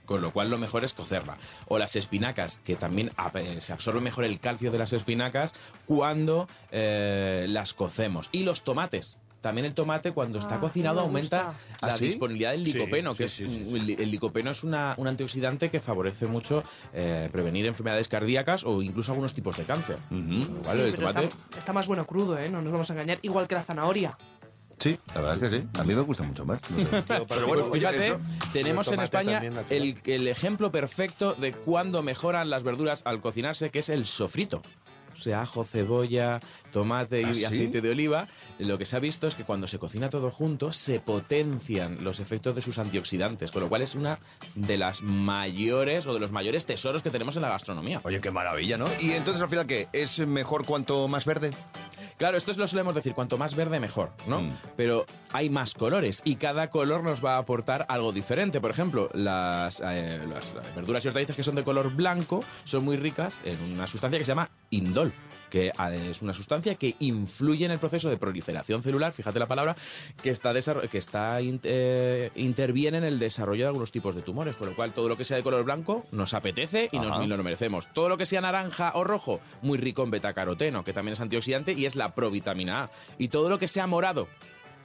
Con 0.07 0.21
lo 0.23 0.33
cual 0.33 0.51
lo 0.51 0.59
mejor 0.59 0.85
es 0.85 0.93
cocerla. 0.95 1.37
O 1.69 1.79
las 1.79 1.95
espinacas, 1.97 2.59
que 2.65 2.75
también 2.75 3.13
eh, 3.35 3.57
se 3.61 3.73
absorbe 3.73 4.01
mejor 4.01 4.25
el 4.25 4.41
calcio 4.41 4.71
de 4.73 4.79
las 4.79 4.93
espinacas 4.93 5.55
cuando 5.87 6.49
eh, 6.73 7.47
las 7.49 7.75
cocemos. 7.75 8.29
Y 8.33 8.43
los 8.45 8.63
tomates. 8.63 9.19
También 9.47 9.65
el 9.65 9.75
tomate 9.75 10.11
cuando 10.11 10.41
está 10.41 10.57
Ah, 10.57 10.61
cocinado 10.61 10.97
me 10.97 11.03
aumenta 11.03 11.53
la 11.81 11.89
¿Ah, 11.95 11.97
sí? 11.97 12.07
disponibilidad 12.07 12.51
del 12.51 12.65
licopeno, 12.65 13.13
sí, 13.13 13.19
que 13.19 13.29
sí, 13.29 13.45
es 13.45 13.53
el, 13.53 13.91
el 13.91 14.11
licopeno 14.11 14.51
es 14.51 14.65
una- 14.65 14.95
un 14.97 15.07
antioxidante 15.07 15.71
que 15.71 15.79
favorece 15.79 16.27
mucho 16.27 16.65
eh, 16.93 17.29
prevenir 17.31 17.65
enfermedades 17.67 18.09
cardíacas 18.09 18.65
o 18.65 18.83
incluso 18.83 19.13
algunos 19.13 19.35
tipos 19.35 19.57
de 19.57 19.63
cáncer. 19.63 19.99
¿Vale? 20.11 20.21
Sí, 20.21 20.89
el 20.89 20.91
pero 20.97 20.97
tomate 20.97 21.25
está, 21.27 21.59
está 21.59 21.73
más 21.73 21.87
bueno 21.87 22.05
crudo, 22.09 22.37
¿eh? 22.37 22.49
No 22.49 22.61
nos 22.61 22.73
vamos 22.73 22.91
a 22.91 22.95
engañar. 22.95 23.21
Igual 23.23 23.47
que 23.47 23.55
la 23.55 23.63
zanahoria. 23.63 24.19
Sí, 24.79 24.99
la 25.15 25.21
verdad 25.21 25.45
es 25.45 25.51
que 25.51 25.59
sí. 25.61 25.69
A 25.79 25.85
mí 25.85 25.95
me 25.95 26.01
gusta 26.03 26.25
mucho 26.25 26.45
más. 26.45 26.61
No 26.71 26.85
sé. 26.85 27.05
Pero 27.29 27.47
bueno, 27.47 27.65
fíjate, 27.73 28.09
eso- 28.09 28.21
tenemos 28.53 28.89
en 28.91 28.99
España 29.01 29.41
el, 29.71 29.95
el 30.07 30.27
ejemplo 30.27 30.73
perfecto 30.73 31.35
de 31.35 31.53
cuando 31.53 32.03
mejoran 32.03 32.51
las 32.51 32.65
verduras 32.65 33.03
al 33.05 33.21
cocinarse, 33.21 33.71
que 33.71 33.79
es 33.79 33.91
el 33.91 34.07
sofrito. 34.07 34.61
O 35.17 35.21
sea, 35.21 35.43
ajo, 35.43 35.65
cebolla, 35.65 36.41
tomate 36.71 37.23
y 37.23 37.25
¿Ah, 37.25 37.35
sí? 37.35 37.45
aceite 37.45 37.81
de 37.81 37.91
oliva. 37.91 38.29
Lo 38.59 38.79
que 38.79 38.87
se 38.87 38.97
ha 38.97 39.01
visto 39.01 39.27
es 39.27 39.35
que 39.35 39.45
cuando 39.45 39.67
se 39.67 39.79
cocina 39.79 40.11
todo 40.11 40.31
junto, 40.31 40.73
se 40.73 41.01
potencian 41.01 42.03
los 42.05 42.21
efectos 42.21 42.55
de 42.55 42.63
sus 42.63 42.79
antioxidantes, 42.79 43.51
con 43.51 43.63
lo 43.63 43.69
cual 43.69 43.83
es 43.83 43.95
una 43.95 44.19
de 44.55 44.77
las 44.77 45.03
mayores 45.03 46.07
o 46.07 46.15
de 46.15 46.21
los 46.21 46.33
mayores 46.33 46.67
tesoros 46.67 47.03
que 47.03 47.11
tenemos 47.11 47.37
en 47.37 47.43
la 47.43 47.49
gastronomía. 47.49 48.01
Oye, 48.05 48.21
qué 48.21 48.31
maravilla, 48.31 48.79
¿no? 48.79 48.87
Y 49.01 49.13
entonces 49.13 49.43
al 49.43 49.49
final, 49.49 49.67
¿qué? 49.67 49.89
¿Es 49.93 50.19
mejor 50.27 50.65
cuanto 50.67 51.09
más 51.09 51.25
verde? 51.25 51.51
Claro, 52.19 52.37
esto 52.37 52.51
es 52.51 52.57
lo 52.57 52.67
solemos 52.67 52.95
decir, 52.95 53.15
cuanto 53.15 53.37
más 53.37 53.55
verde 53.55 53.79
mejor, 53.79 54.11
¿no? 54.27 54.43
Mm. 54.43 54.53
Pero 54.77 55.07
hay 55.33 55.51
más 55.51 55.75
colores 55.75 56.23
y 56.25 56.37
cada 56.37 56.71
color 56.71 57.03
nos 57.03 57.25
va 57.25 57.35
a 57.35 57.39
aportar 57.39 57.85
algo 57.89 58.13
diferente. 58.13 58.61
Por 58.61 58.71
ejemplo, 58.71 59.09
las, 59.13 59.83
eh, 59.85 60.21
las 60.27 60.55
verduras 60.75 61.05
y 61.05 61.09
hortalizas 61.09 61.37
que 61.37 61.43
son 61.43 61.57
de 61.57 61.65
color 61.65 61.95
blanco 61.95 62.43
son 62.65 62.85
muy 62.85 62.97
ricas 62.97 63.43
en 63.45 63.61
una 63.63 63.87
sustancia 63.87 64.19
que 64.19 64.25
se 64.25 64.31
llama 64.31 64.51
indol 64.71 65.06
que 65.51 65.73
es 66.11 66.23
una 66.23 66.35
sustancia 66.35 66.75
que 66.75 66.97
influye 66.99 67.65
en 67.65 67.71
el 67.71 67.79
proceso 67.79 68.09
de 68.09 68.17
proliferación 68.17 68.83
celular, 68.83 69.13
fíjate 69.13 69.39
la 69.39 69.47
palabra, 69.47 69.77
que 70.23 70.31
está, 70.31 70.53
que 70.89 70.99
está 70.99 71.39
eh, 71.41 72.31
interviene 72.37 72.99
en 72.99 73.05
el 73.05 73.19
desarrollo 73.19 73.65
de 73.65 73.69
algunos 73.69 73.93
tipos 73.93 74.15
de 74.15 74.23
tumores, 74.23 74.57
con 74.57 74.69
lo 74.69 74.77
cual 74.77 74.93
todo 74.93 75.09
lo 75.09 75.17
que 75.17 75.25
sea 75.25 75.37
de 75.37 75.43
color 75.43 75.65
blanco 75.65 76.07
nos 76.13 76.35
apetece 76.35 76.89
y 76.93 76.99
nos, 76.99 77.11
Ajá. 77.11 77.25
y 77.25 77.27
nos 77.27 77.39
lo 77.39 77.45
merecemos. 77.45 77.93
Todo 77.93 78.09
lo 78.09 78.19
que 78.19 78.27
sea 78.27 78.41
naranja 78.41 78.93
o 78.95 79.05
rojo, 79.05 79.41
muy 79.63 79.79
rico 79.79 80.03
en 80.03 80.11
betacaroteno, 80.11 80.85
que 80.85 80.93
también 80.93 81.13
es 81.13 81.21
antioxidante 81.21 81.73
y 81.73 81.87
es 81.87 81.97
la 81.97 82.15
provitamina 82.15 82.85
A. 82.85 82.91
Y 83.19 83.29
todo 83.29 83.49
lo 83.49 83.59
que 83.59 83.69
sea 83.69 83.87
morado, 83.87 84.29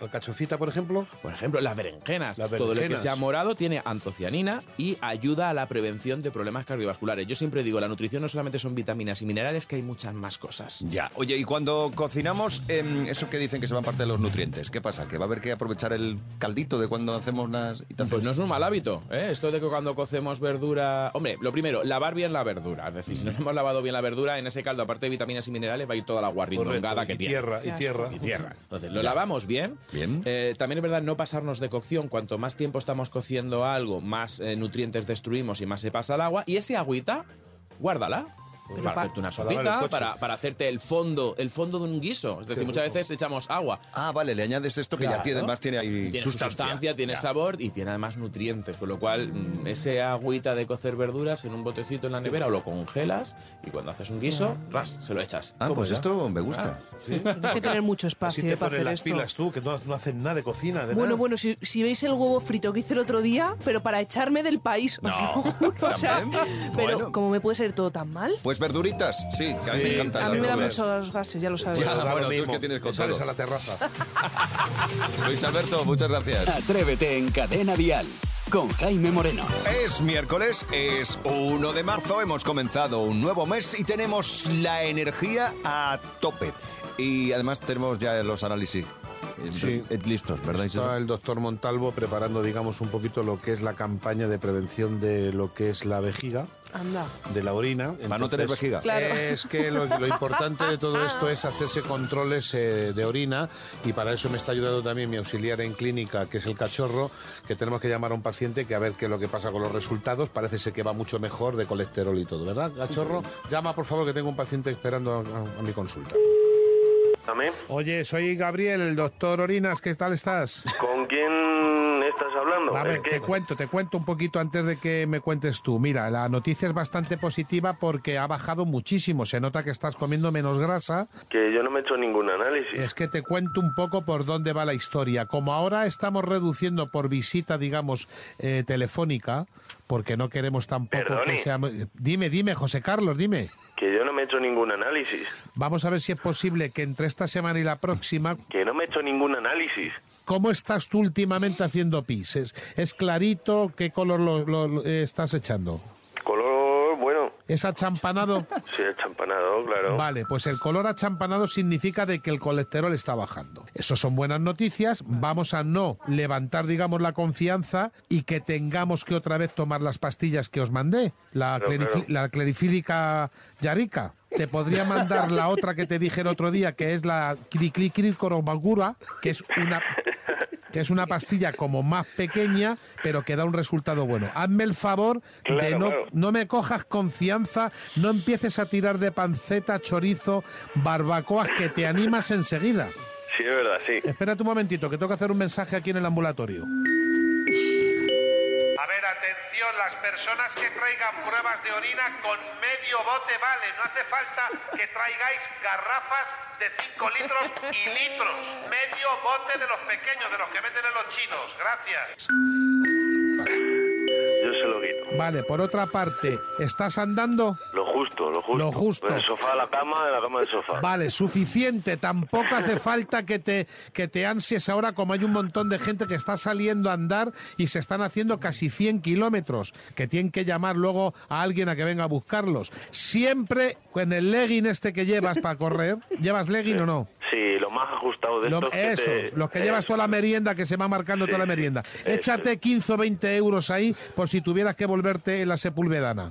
La 0.01 0.10
cachofita, 0.10 0.58
por 0.58 0.67
ejemplo, 0.70 1.05
por 1.22 1.31
ejemplo, 1.31 1.62
las 1.62 1.75
berenjenas. 1.75 2.38
Las 2.38 2.50
Todo 2.50 2.60
lo 2.60 2.65
que 2.65 2.74
berenjenas. 2.74 3.01
sea 3.01 3.15
morado 3.15 3.55
tiene 3.55 3.81
antocianina 3.86 4.63
y 4.77 4.98
ayuda 5.01 5.50
a 5.50 5.53
la 5.53 5.67
prevención 5.67 6.22
de 6.22 6.31
problemas 6.31 6.65
cardiovasculares. 6.65 7.27
Yo 7.27 7.36
siempre 7.36 7.63
digo, 7.63 7.79
la 7.79 7.88
nutrición 7.88 8.22
no 8.22 8.27
solamente 8.29 8.58
son 8.60 8.74
vitaminas 8.75 9.22
y 9.22 9.25
minerales, 9.25 9.65
que 9.65 9.75
hay 9.75 9.81
muchas 9.84 10.13
más 10.13 10.38
cosas. 10.38 10.79
Ya. 10.89 11.12
Oye, 11.15 11.38
y 11.38 11.43
cuando 11.43 11.91
cocinamos, 11.93 12.63
em, 12.67 13.05
eso 13.08 13.29
que 13.29 13.38
dicen 13.38 13.62
que 13.62 13.67
se 13.67 13.74
van 13.74 13.84
parte 13.84 14.03
de 14.03 14.08
los 14.08 14.20
nutrientes, 14.20 14.72
¿qué 14.72 14.81
pasa? 14.81 15.08
¿Que 15.08 15.17
va 15.17 15.25
a 15.25 15.27
haber 15.27 15.39
que 15.41 15.51
aprovechar 15.51 15.93
el 15.93 16.17
caldito 16.39 16.79
de 16.79 16.88
cuando 16.88 17.15
hacemos 17.15 17.50
las... 17.50 17.84
Pues 18.10 18.24
no 18.24 18.31
es 18.31 18.38
un 18.38 18.50
mal 18.50 18.63
hábito, 18.63 19.03
¿eh? 19.12 19.27
Esto 19.31 19.51
de 19.51 19.60
que 19.60 19.67
cuando 19.67 19.93
cocemos 19.96 20.39
verdura... 20.39 21.12
Hombre, 21.13 21.38
lo 21.41 21.51
primero, 21.51 21.84
lavar 21.84 22.15
bien 22.15 22.34
la 22.34 22.43
verdura. 22.43 22.88
Es 22.89 22.96
decir, 22.96 23.17
si 23.17 23.25
no 23.25 23.31
hemos 23.31 23.53
lavado 23.53 23.81
bien 23.81 23.93
la 23.93 24.01
verdura, 24.01 24.39
en 24.39 24.48
ese 24.48 24.63
caldo, 24.63 24.84
aparte 24.84 25.05
de 25.05 25.12
vitaminas 25.12 25.48
y 25.48 25.51
minerales, 25.51 25.88
va 25.89 25.93
a 25.93 25.98
ir 25.98 26.03
toda 26.05 26.22
la 26.22 26.29
guarrindongada 26.29 27.05
que 27.05 27.13
y 27.13 27.17
tiene. 27.17 27.34
tierra, 27.34 27.62
y 27.63 27.72
tierra. 27.72 28.10
y 28.13 28.20
tierra. 28.20 28.55
Entonces, 28.63 28.91
lo 28.91 29.03
lavamos 29.03 29.46
bien. 29.46 29.77
Eh, 29.93 30.55
también 30.57 30.79
es 30.79 30.83
verdad 30.83 31.01
no 31.01 31.17
pasarnos 31.17 31.60
de 31.60 31.69
cocción. 31.69 32.07
Cuanto 32.07 32.38
más 32.38 32.55
tiempo 32.55 32.79
estamos 32.79 33.10
cociendo 33.10 33.65
algo, 33.65 34.01
más 34.01 34.39
eh, 34.39 34.55
nutrientes 34.55 35.05
destruimos 35.05 35.62
y 35.62 35.65
más 35.65 35.81
se 35.81 35.91
pasa 35.91 36.15
al 36.15 36.21
agua. 36.21 36.43
Y 36.45 36.57
ese 36.57 36.77
agüita, 36.77 37.25
guárdala. 37.79 38.36
Pero 38.72 38.84
para 38.84 38.96
pa- 38.96 39.01
hacerte 39.01 39.20
una 39.20 39.32
sopita, 39.32 39.90
para, 39.90 40.16
para 40.16 40.34
hacerte 40.34 40.68
el 40.70 40.80
fondo, 40.80 41.36
el 41.38 41.50
fondo 41.50 41.80
de 41.80 41.86
un 41.86 42.00
guiso. 42.01 42.42
Es 42.42 42.48
decir, 42.48 42.66
muchas 42.66 42.86
veces 42.86 43.12
echamos 43.12 43.50
agua. 43.50 43.80
Ah, 43.94 44.12
vale, 44.12 44.34
le 44.36 44.44
añades 44.44 44.78
esto 44.78 44.98
que 44.98 45.04
ya 45.06 45.22
tiene, 45.22 45.40
además 45.40 45.60
tiene 45.60 45.78
ahí 45.80 45.90
Tiene 46.12 46.22
su 46.22 46.32
sustancia. 46.32 46.66
sustancia, 46.66 46.96
tiene 46.96 47.16
sabor 47.16 47.56
y 47.62 47.70
tiene 47.70 47.90
además 47.92 48.18
nutrientes. 48.18 48.78
Con 48.78 48.90
lo 48.90 49.00
cual, 49.00 49.32
mm, 49.34 49.68
ese 49.68 50.01
agüita 50.01 50.56
de 50.56 50.66
cocer 50.66 50.96
verduras 50.96 51.46
en 51.46 51.54
un 51.54 51.63
botecito 51.63 52.08
en 52.08 52.13
la 52.13 52.22
nevera 52.22 52.48
o 52.48 52.50
lo 52.50 52.63
congelas 52.63 53.36
y 53.66 53.70
cuando 53.72 53.92
haces 53.92 54.10
un 54.10 54.20
guiso, 54.20 54.56
ras, 54.70 55.00
se 55.01 55.13
lo 55.13 55.22
echas. 55.22 55.56
Ah, 55.60 55.70
pues 55.74 55.90
ya? 55.90 55.96
esto 55.96 56.30
me 56.30 56.42
gusta. 56.42 56.80
Hay 57.10 57.54
que 57.56 57.62
tener 57.62 57.82
mucho 57.82 58.08
Así 58.08 58.13
espacio 58.13 58.44
te 58.44 58.58
para 58.58 58.74
hacer 58.75 58.86
las 58.86 58.94
esto. 58.96 59.04
pilas 59.06 59.36
tú, 59.36 59.51
que 59.51 59.62
no, 59.62 59.80
no 59.86 59.94
hacen 59.94 60.22
nada 60.24 60.36
de 60.36 60.44
cocina, 60.44 60.82
de 60.86 60.94
Bueno, 60.94 61.10
nada. 61.10 61.16
bueno, 61.18 61.38
si, 61.38 61.58
si 61.62 61.84
veis 61.84 62.01
el 62.04 62.12
huevo 62.13 62.40
frito 62.40 62.72
que 62.74 62.80
hice 62.82 62.94
el 62.94 63.00
otro 63.00 63.22
día, 63.22 63.56
pero 63.66 63.82
para 63.82 64.00
echarme 64.01 64.44
del 64.44 64.60
país, 64.60 64.98
os 65.04 65.04
No, 65.04 65.10
lo 65.10 65.42
juro, 65.44 65.74
o 65.94 65.98
sea, 65.98 66.24
pero 66.75 66.98
Bueno. 66.98 67.12
¿cómo 67.12 67.30
me 67.30 67.40
puede 67.42 67.56
ser 67.56 67.74
todo 67.74 67.92
tan 67.92 68.12
mal? 68.12 68.34
Pues 68.44 68.60
verduritas, 68.62 69.27
sí, 69.38 69.53
que 69.65 69.72
a 69.72 69.74
mí 69.74 69.84
me 69.84 69.94
encantan 69.96 70.24
A 70.24 70.25
las 70.27 70.36
mí 70.36 70.41
me 70.41 70.48
da 70.48 70.56
verduras. 70.56 70.77
muchos 70.77 71.13
gases, 71.13 71.41
ya 71.41 71.50
lo 71.50 71.58
sabes. 71.58 71.80
Ya, 71.80 71.96
lo 71.96 72.12
bueno, 72.12 72.27
tú 72.27 72.34
es 72.34 72.48
que 72.48 72.60
tienes 72.60 72.82
te 72.82 72.94
sales 72.94 73.20
a 73.20 73.25
la 73.25 73.34
terraza. 73.34 73.77
Luis 75.27 75.44
Alberto, 75.44 75.84
muchas 75.84 76.10
gracias. 76.10 76.48
Atrévete 76.48 77.18
en 77.18 77.32
Cadena 77.32 77.75
Dial 77.75 78.08
con 78.50 78.70
Jaime 78.70 79.12
Moreno. 79.12 79.44
Es 79.84 80.01
miércoles, 80.01 80.65
es 80.72 81.20
1 81.24 81.74
de 81.74 81.84
marzo, 81.84 82.22
hemos 82.22 82.44
comenzado 82.44 83.00
un 83.01 83.20
nuevo 83.22 83.46
mes 83.46 83.80
y 83.80 83.84
tenemos 83.84 84.46
la 84.48 84.84
energía 84.84 85.53
a 85.63 86.00
tope. 86.20 86.53
Y 86.98 87.32
además 87.34 87.60
tenemos 87.60 87.98
ya 88.00 88.22
los 88.24 88.44
análisis 88.44 88.86
Sí. 89.54 89.84
listos, 90.06 90.40
¿verdad? 90.46 90.66
Está 90.66 90.98
el 90.98 91.08
doctor 91.08 91.40
Montalvo 91.40 91.92
preparando, 91.92 92.42
digamos, 92.44 92.80
un 92.82 92.90
poquito 92.90 93.24
lo 93.24 93.42
que 93.42 93.54
es 93.54 93.62
la 93.62 93.74
campaña 93.74 94.28
de 94.28 94.38
prevención 94.40 95.00
de 95.00 95.34
lo 95.34 95.54
que 95.54 95.70
es 95.70 95.84
la 95.86 96.00
vejiga, 96.00 96.46
Anda. 96.74 97.06
de 97.34 97.44
la 97.44 97.54
orina. 97.54 97.94
Para 98.08 98.18
no 98.20 98.30
tener 98.30 98.48
vejiga. 98.48 98.82
Claro. 98.82 99.06
Es 99.16 99.46
que 99.46 99.72
lo, 99.72 99.86
lo 99.86 100.08
importante 100.08 100.63
de 100.66 100.78
todo 100.78 101.04
esto 101.06 101.30
es 101.30 101.44
hacerse 101.46 101.82
controles 101.82 102.54
eh, 102.54 102.94
de 102.96 103.06
orina 103.06 103.50
y 103.84 103.94
para 103.94 104.13
eso 104.13 104.30
me 104.30 104.38
está 104.38 104.51
ayudando 104.51 104.82
también 104.82 105.10
mi 105.10 105.18
auxiliar 105.18 105.60
en 105.62 105.74
clínica, 105.74 106.28
que 106.28 106.38
es 106.38 106.46
el 106.46 106.56
cachorro, 106.56 107.10
que 107.48 107.56
tenemos 107.56 107.82
que 107.82 107.90
llamar 107.90 108.12
a 108.12 108.16
un 108.16 108.22
paciente 108.22 108.66
que 108.66 108.75
a 108.75 108.80
ver 108.80 108.94
qué 108.94 109.06
es 109.06 109.12
lo 109.12 109.20
que 109.20 109.28
pasa 109.28 109.51
con 109.51 109.62
los 109.62 109.72
resultados. 109.72 110.30
Parece 110.30 110.60
ser 110.60 110.74
que 110.74 110.84
va 110.84 110.94
mucho 110.94 111.20
mejor 111.20 111.56
de 111.56 111.66
colesterol 111.66 112.18
y 112.18 112.25
todo, 112.25 112.46
¿verdad, 112.46 112.72
cachorro? 112.75 113.24
Llama, 113.50 113.74
por 113.75 113.86
favor, 113.86 114.06
que 114.06 114.13
tengo 114.13 114.30
un 114.30 114.36
paciente 114.36 114.70
esperando 114.72 115.12
a, 115.13 115.18
a- 115.20 115.60
a 115.60 115.62
mi 115.63 115.74
consulta. 115.74 116.16
Dígame, 117.22 117.51
Oye, 117.70 118.04
soy 118.04 118.36
Gabriel, 118.36 118.82
el 118.82 118.96
doctor 118.96 119.42
Orinas, 119.42 119.82
¿qué 119.82 119.96
tal 119.96 120.13
estás? 120.13 120.63
¿con 120.80 121.06
quién 121.06 122.01
estás 122.04 122.30
hablando. 122.36 122.75
A 122.75 122.84
ver, 122.84 123.01
te 123.01 123.20
cuento, 123.20 123.56
te 123.56 123.68
cuento 123.68 123.98
un 123.98 124.06
poquito 124.06 124.40
antes 124.40 124.66
de 124.66 124.78
que 124.78 125.06
me 125.08 125.20
cuentes 125.20 125.62
tú. 125.62 125.80
Mira, 125.80 126.10
la 126.10 126.30
noticia 126.30 126.68
es 126.68 126.74
bastante 126.74 127.18
positiva 127.18 127.74
porque 127.80 128.18
ha 128.18 128.28
bajado 128.28 128.66
muchísimo. 128.66 129.25
Se 129.25 129.40
nota 129.40 129.63
que 129.63 129.72
estás 129.72 129.96
comiendo 129.96 130.32
menos 130.32 130.60
grasa. 130.60 131.08
que 131.30 131.54
yo 131.54 131.63
no 131.63 131.70
me 131.70 131.80
he 131.80 131.84
hecho 131.84 131.98
ningún 131.98 132.30
análisis. 132.30 132.74
Es 132.74 132.94
que 132.94 133.08
te 133.08 133.22
cuento 133.22 133.60
un 133.60 133.74
poco 133.75 134.04
por 134.04 134.25
dónde 134.25 134.54
va 134.54 134.66
la 134.66 134.74
historia. 134.74 135.25
Como 135.25 135.54
ahora 135.54 135.86
estamos 135.86 136.24
reduciendo 136.24 136.90
por 136.90 137.10
visita, 137.10 137.58
digamos, 137.58 138.08
eh, 138.40 138.63
telefónica, 138.66 139.46
porque 139.91 140.15
no 140.15 140.29
queremos 140.29 140.67
tampoco 140.67 141.03
Perdone. 141.03 141.33
que 141.33 141.38
sea... 141.39 141.60
Dime, 141.95 142.29
dime, 142.29 142.55
José 142.55 142.81
Carlos, 142.81 143.17
dime. 143.17 143.50
Que 143.75 143.93
yo 143.93 144.05
no 144.05 144.13
me 144.13 144.21
he 144.21 144.25
hecho 144.25 144.39
ningún 144.39 144.71
análisis. 144.71 145.27
Vamos 145.53 145.83
a 145.83 145.89
ver 145.89 146.00
si 146.00 146.13
es 146.13 146.17
posible 146.17 146.69
que 146.69 146.81
entre 146.83 147.07
esta 147.07 147.27
semana 147.27 147.60
y 147.60 147.63
la 147.65 147.75
próxima 147.75 148.38
Que 148.50 148.63
no 148.63 148.74
me 148.74 148.86
he 148.86 148.88
hecho 148.88 149.01
ningún 149.01 149.36
análisis. 149.36 149.91
¿Cómo 150.24 150.50
estás 150.50 150.88
tú 150.88 151.00
últimamente 151.00 151.65
haciendo 151.65 152.03
pis? 152.03 152.38
¿Es, 152.38 152.93
clarito? 152.93 153.74
¿Qué 153.75 153.91
color 153.91 154.21
lo, 154.21 154.45
lo- 154.45 154.67
lo, 154.69 154.86
estás 154.86 155.33
echando? 155.33 155.81
¿Es 157.51 157.65
achampanado? 157.65 158.48
sí, 158.72 158.84
champanado, 158.96 159.65
claro. 159.65 159.98
Vale, 159.98 160.25
pues 160.25 160.48
el 160.48 160.58
color 160.58 160.88
achampanado 160.88 161.48
significa 161.48 162.05
de 162.05 162.20
que 162.20 162.29
el 162.29 162.39
colesterol 162.39 162.93
está 162.93 163.13
bajando. 163.13 163.65
Eso 163.74 163.98
son 163.98 164.15
buenas 164.15 164.39
noticias. 164.39 165.03
Vamos 165.05 165.53
a 165.53 165.62
no 165.62 165.98
levantar, 166.08 166.65
digamos, 166.65 167.01
la 167.01 167.12
confianza 167.12 167.91
y 168.08 168.24
que 168.24 168.39
tengamos 168.39 169.03
que 169.03 169.15
otra 169.15 169.38
vez 169.38 169.53
tomar 169.53 169.81
las 169.81 169.98
pastillas 169.98 170.48
que 170.48 170.62
os 170.62 170.72
mandé. 170.72 171.12
La, 171.34 171.60
claro. 171.60 172.05
la 172.08 172.29
clerifílica 172.29 173.31
yarica. 173.60 174.13
Te 174.29 174.48
podría 174.48 174.86
mandar 174.86 175.29
la 175.29 175.50
otra 175.50 175.74
que 175.75 175.86
te 175.86 176.00
dije 176.00 176.22
el 176.22 176.27
otro 176.27 176.51
día, 176.51 176.72
que 176.72 176.93
es 176.93 177.03
la 177.03 177.36
criclicoricoromagura, 177.50 178.96
que 179.22 179.31
es 179.31 179.43
una 179.58 179.81
que 180.72 180.80
es 180.80 180.90
una 180.90 181.08
pastilla 181.08 181.54
como 181.54 181.84
más 181.84 182.06
pequeña, 182.08 182.78
pero 183.04 183.24
que 183.24 183.36
da 183.36 183.46
un 183.46 183.54
resultado 183.54 184.06
bueno. 184.06 184.30
Hazme 184.34 184.63
el 184.63 184.74
favor 184.74 185.22
de 185.46 185.72
no, 185.72 185.88
claro. 185.88 186.08
no 186.12 186.32
me 186.32 186.48
cojas 186.48 186.86
confianza, 186.86 187.72
no 187.96 188.10
empieces 188.10 188.60
a 188.60 188.66
tirar 188.66 188.98
de 188.98 189.12
panceta, 189.12 189.80
chorizo, 189.80 190.44
barbacoas, 190.75 191.50
que 191.58 191.70
te 191.70 191.88
animas 191.88 192.32
enseguida. 192.32 192.90
Sí, 193.38 193.44
es 193.44 193.50
verdad, 193.50 193.78
sí. 193.86 193.94
Espérate 194.04 194.44
un 194.44 194.50
momentito, 194.50 194.90
que 194.90 194.98
tengo 194.98 195.08
que 195.08 195.16
hacer 195.16 195.32
un 195.32 195.38
mensaje 195.38 195.75
aquí 195.75 195.92
en 195.92 195.98
el 195.98 196.06
ambulatorio. 196.06 196.66
Las 199.62 199.94
personas 199.96 200.51
que 200.53 200.70
traigan 200.72 201.15
pruebas 201.24 201.63
de 201.63 201.72
orina 201.72 202.20
con 202.24 202.39
medio 202.60 202.98
bote 203.03 203.38
vale. 203.38 203.68
No 203.77 203.84
hace 203.84 204.03
falta 204.06 204.50
que 204.75 204.88
traigáis 204.88 205.41
garrafas 205.62 206.27
de 206.60 206.72
5 206.96 207.10
litros 207.12 207.46
y 207.72 207.89
litros. 207.89 208.68
Medio 208.68 209.18
bote 209.22 209.60
de 209.60 209.68
los 209.68 209.80
pequeños, 209.82 210.32
de 210.32 210.38
los 210.39 210.50
que 210.50 210.62
venden 210.62 210.84
en 210.84 210.94
los 210.96 211.10
chinos. 211.15 211.58
Gracias. 211.60 212.27
Vale, 215.22 215.44
por 215.44 215.62
otra 215.62 215.86
parte, 215.86 216.40
¿estás 216.58 216.98
andando? 216.98 217.56
Lo 217.75 217.86
justo, 217.86 218.32
lo 218.32 218.42
justo. 218.42 218.58
Lo 218.58 218.72
justo. 218.72 219.08
Del 219.08 219.22
sofá 219.22 219.51
a 219.51 219.56
la 219.56 219.68
cama, 219.68 220.04
de 220.04 220.12
la 220.13 220.20
cama 220.20 220.40
al 220.40 220.48
sofá. 220.48 220.82
Vale, 220.82 221.12
suficiente. 221.12 221.96
Tampoco 221.98 222.56
hace 222.56 222.80
falta 222.80 223.24
que 223.24 223.38
te, 223.38 223.68
que 223.94 224.08
te 224.08 224.25
ansies 224.25 224.68
ahora 224.68 224.94
como 224.94 225.13
hay 225.13 225.24
un 225.24 225.32
montón 225.32 225.70
de 225.70 225.78
gente 225.78 226.08
que 226.08 226.16
está 226.16 226.38
saliendo 226.38 226.90
a 226.90 226.94
andar 226.94 227.34
y 227.56 227.68
se 227.68 227.78
están 227.78 228.01
haciendo 228.01 228.40
casi 228.40 228.72
100 228.72 229.04
kilómetros, 229.04 229.75
que 229.94 230.08
tienen 230.08 230.32
que 230.32 230.44
llamar 230.44 230.75
luego 230.75 231.13
a 231.30 231.44
alguien 231.44 231.70
a 231.70 231.75
que 231.75 231.84
venga 231.84 232.06
a 232.06 232.08
buscarlos. 232.08 232.72
Siempre 232.90 233.78
con 233.92 234.13
el 234.13 234.32
legging 234.32 234.66
este 234.66 234.92
que 234.92 235.06
llevas 235.06 235.38
para 235.38 235.56
correr, 235.56 235.98
¿llevas 236.20 236.50
legging 236.50 236.80
o 236.80 236.88
no? 236.88 237.08
Sí, 237.31 237.57
lo 237.59 237.71
más 237.71 237.88
ajustado 237.93 238.41
de 238.41 238.50
Lo- 238.50 238.57
estos 238.57 238.71
que 238.71 238.91
eso, 238.91 239.05
te- 239.05 239.31
los 239.35 239.50
que 239.50 239.61
llevas 239.61 239.85
toda 239.85 239.97
la 240.00 240.07
merienda, 240.09 240.53
que 240.53 240.65
se 240.65 240.75
va 240.75 240.88
marcando 240.89 241.25
toda 241.25 241.38
la 241.39 241.45
merienda. 241.45 241.81
Échate 242.05 242.57
15 242.59 242.91
o 242.93 242.97
20 242.97 243.35
euros 243.38 243.69
ahí 243.71 243.95
por 244.15 244.27
si 244.29 244.41
tuvieras 244.41 244.75
que 244.75 244.85
volverte 244.85 245.41
en 245.41 245.47
la 245.50 245.55
sepulvedana. 245.57 246.29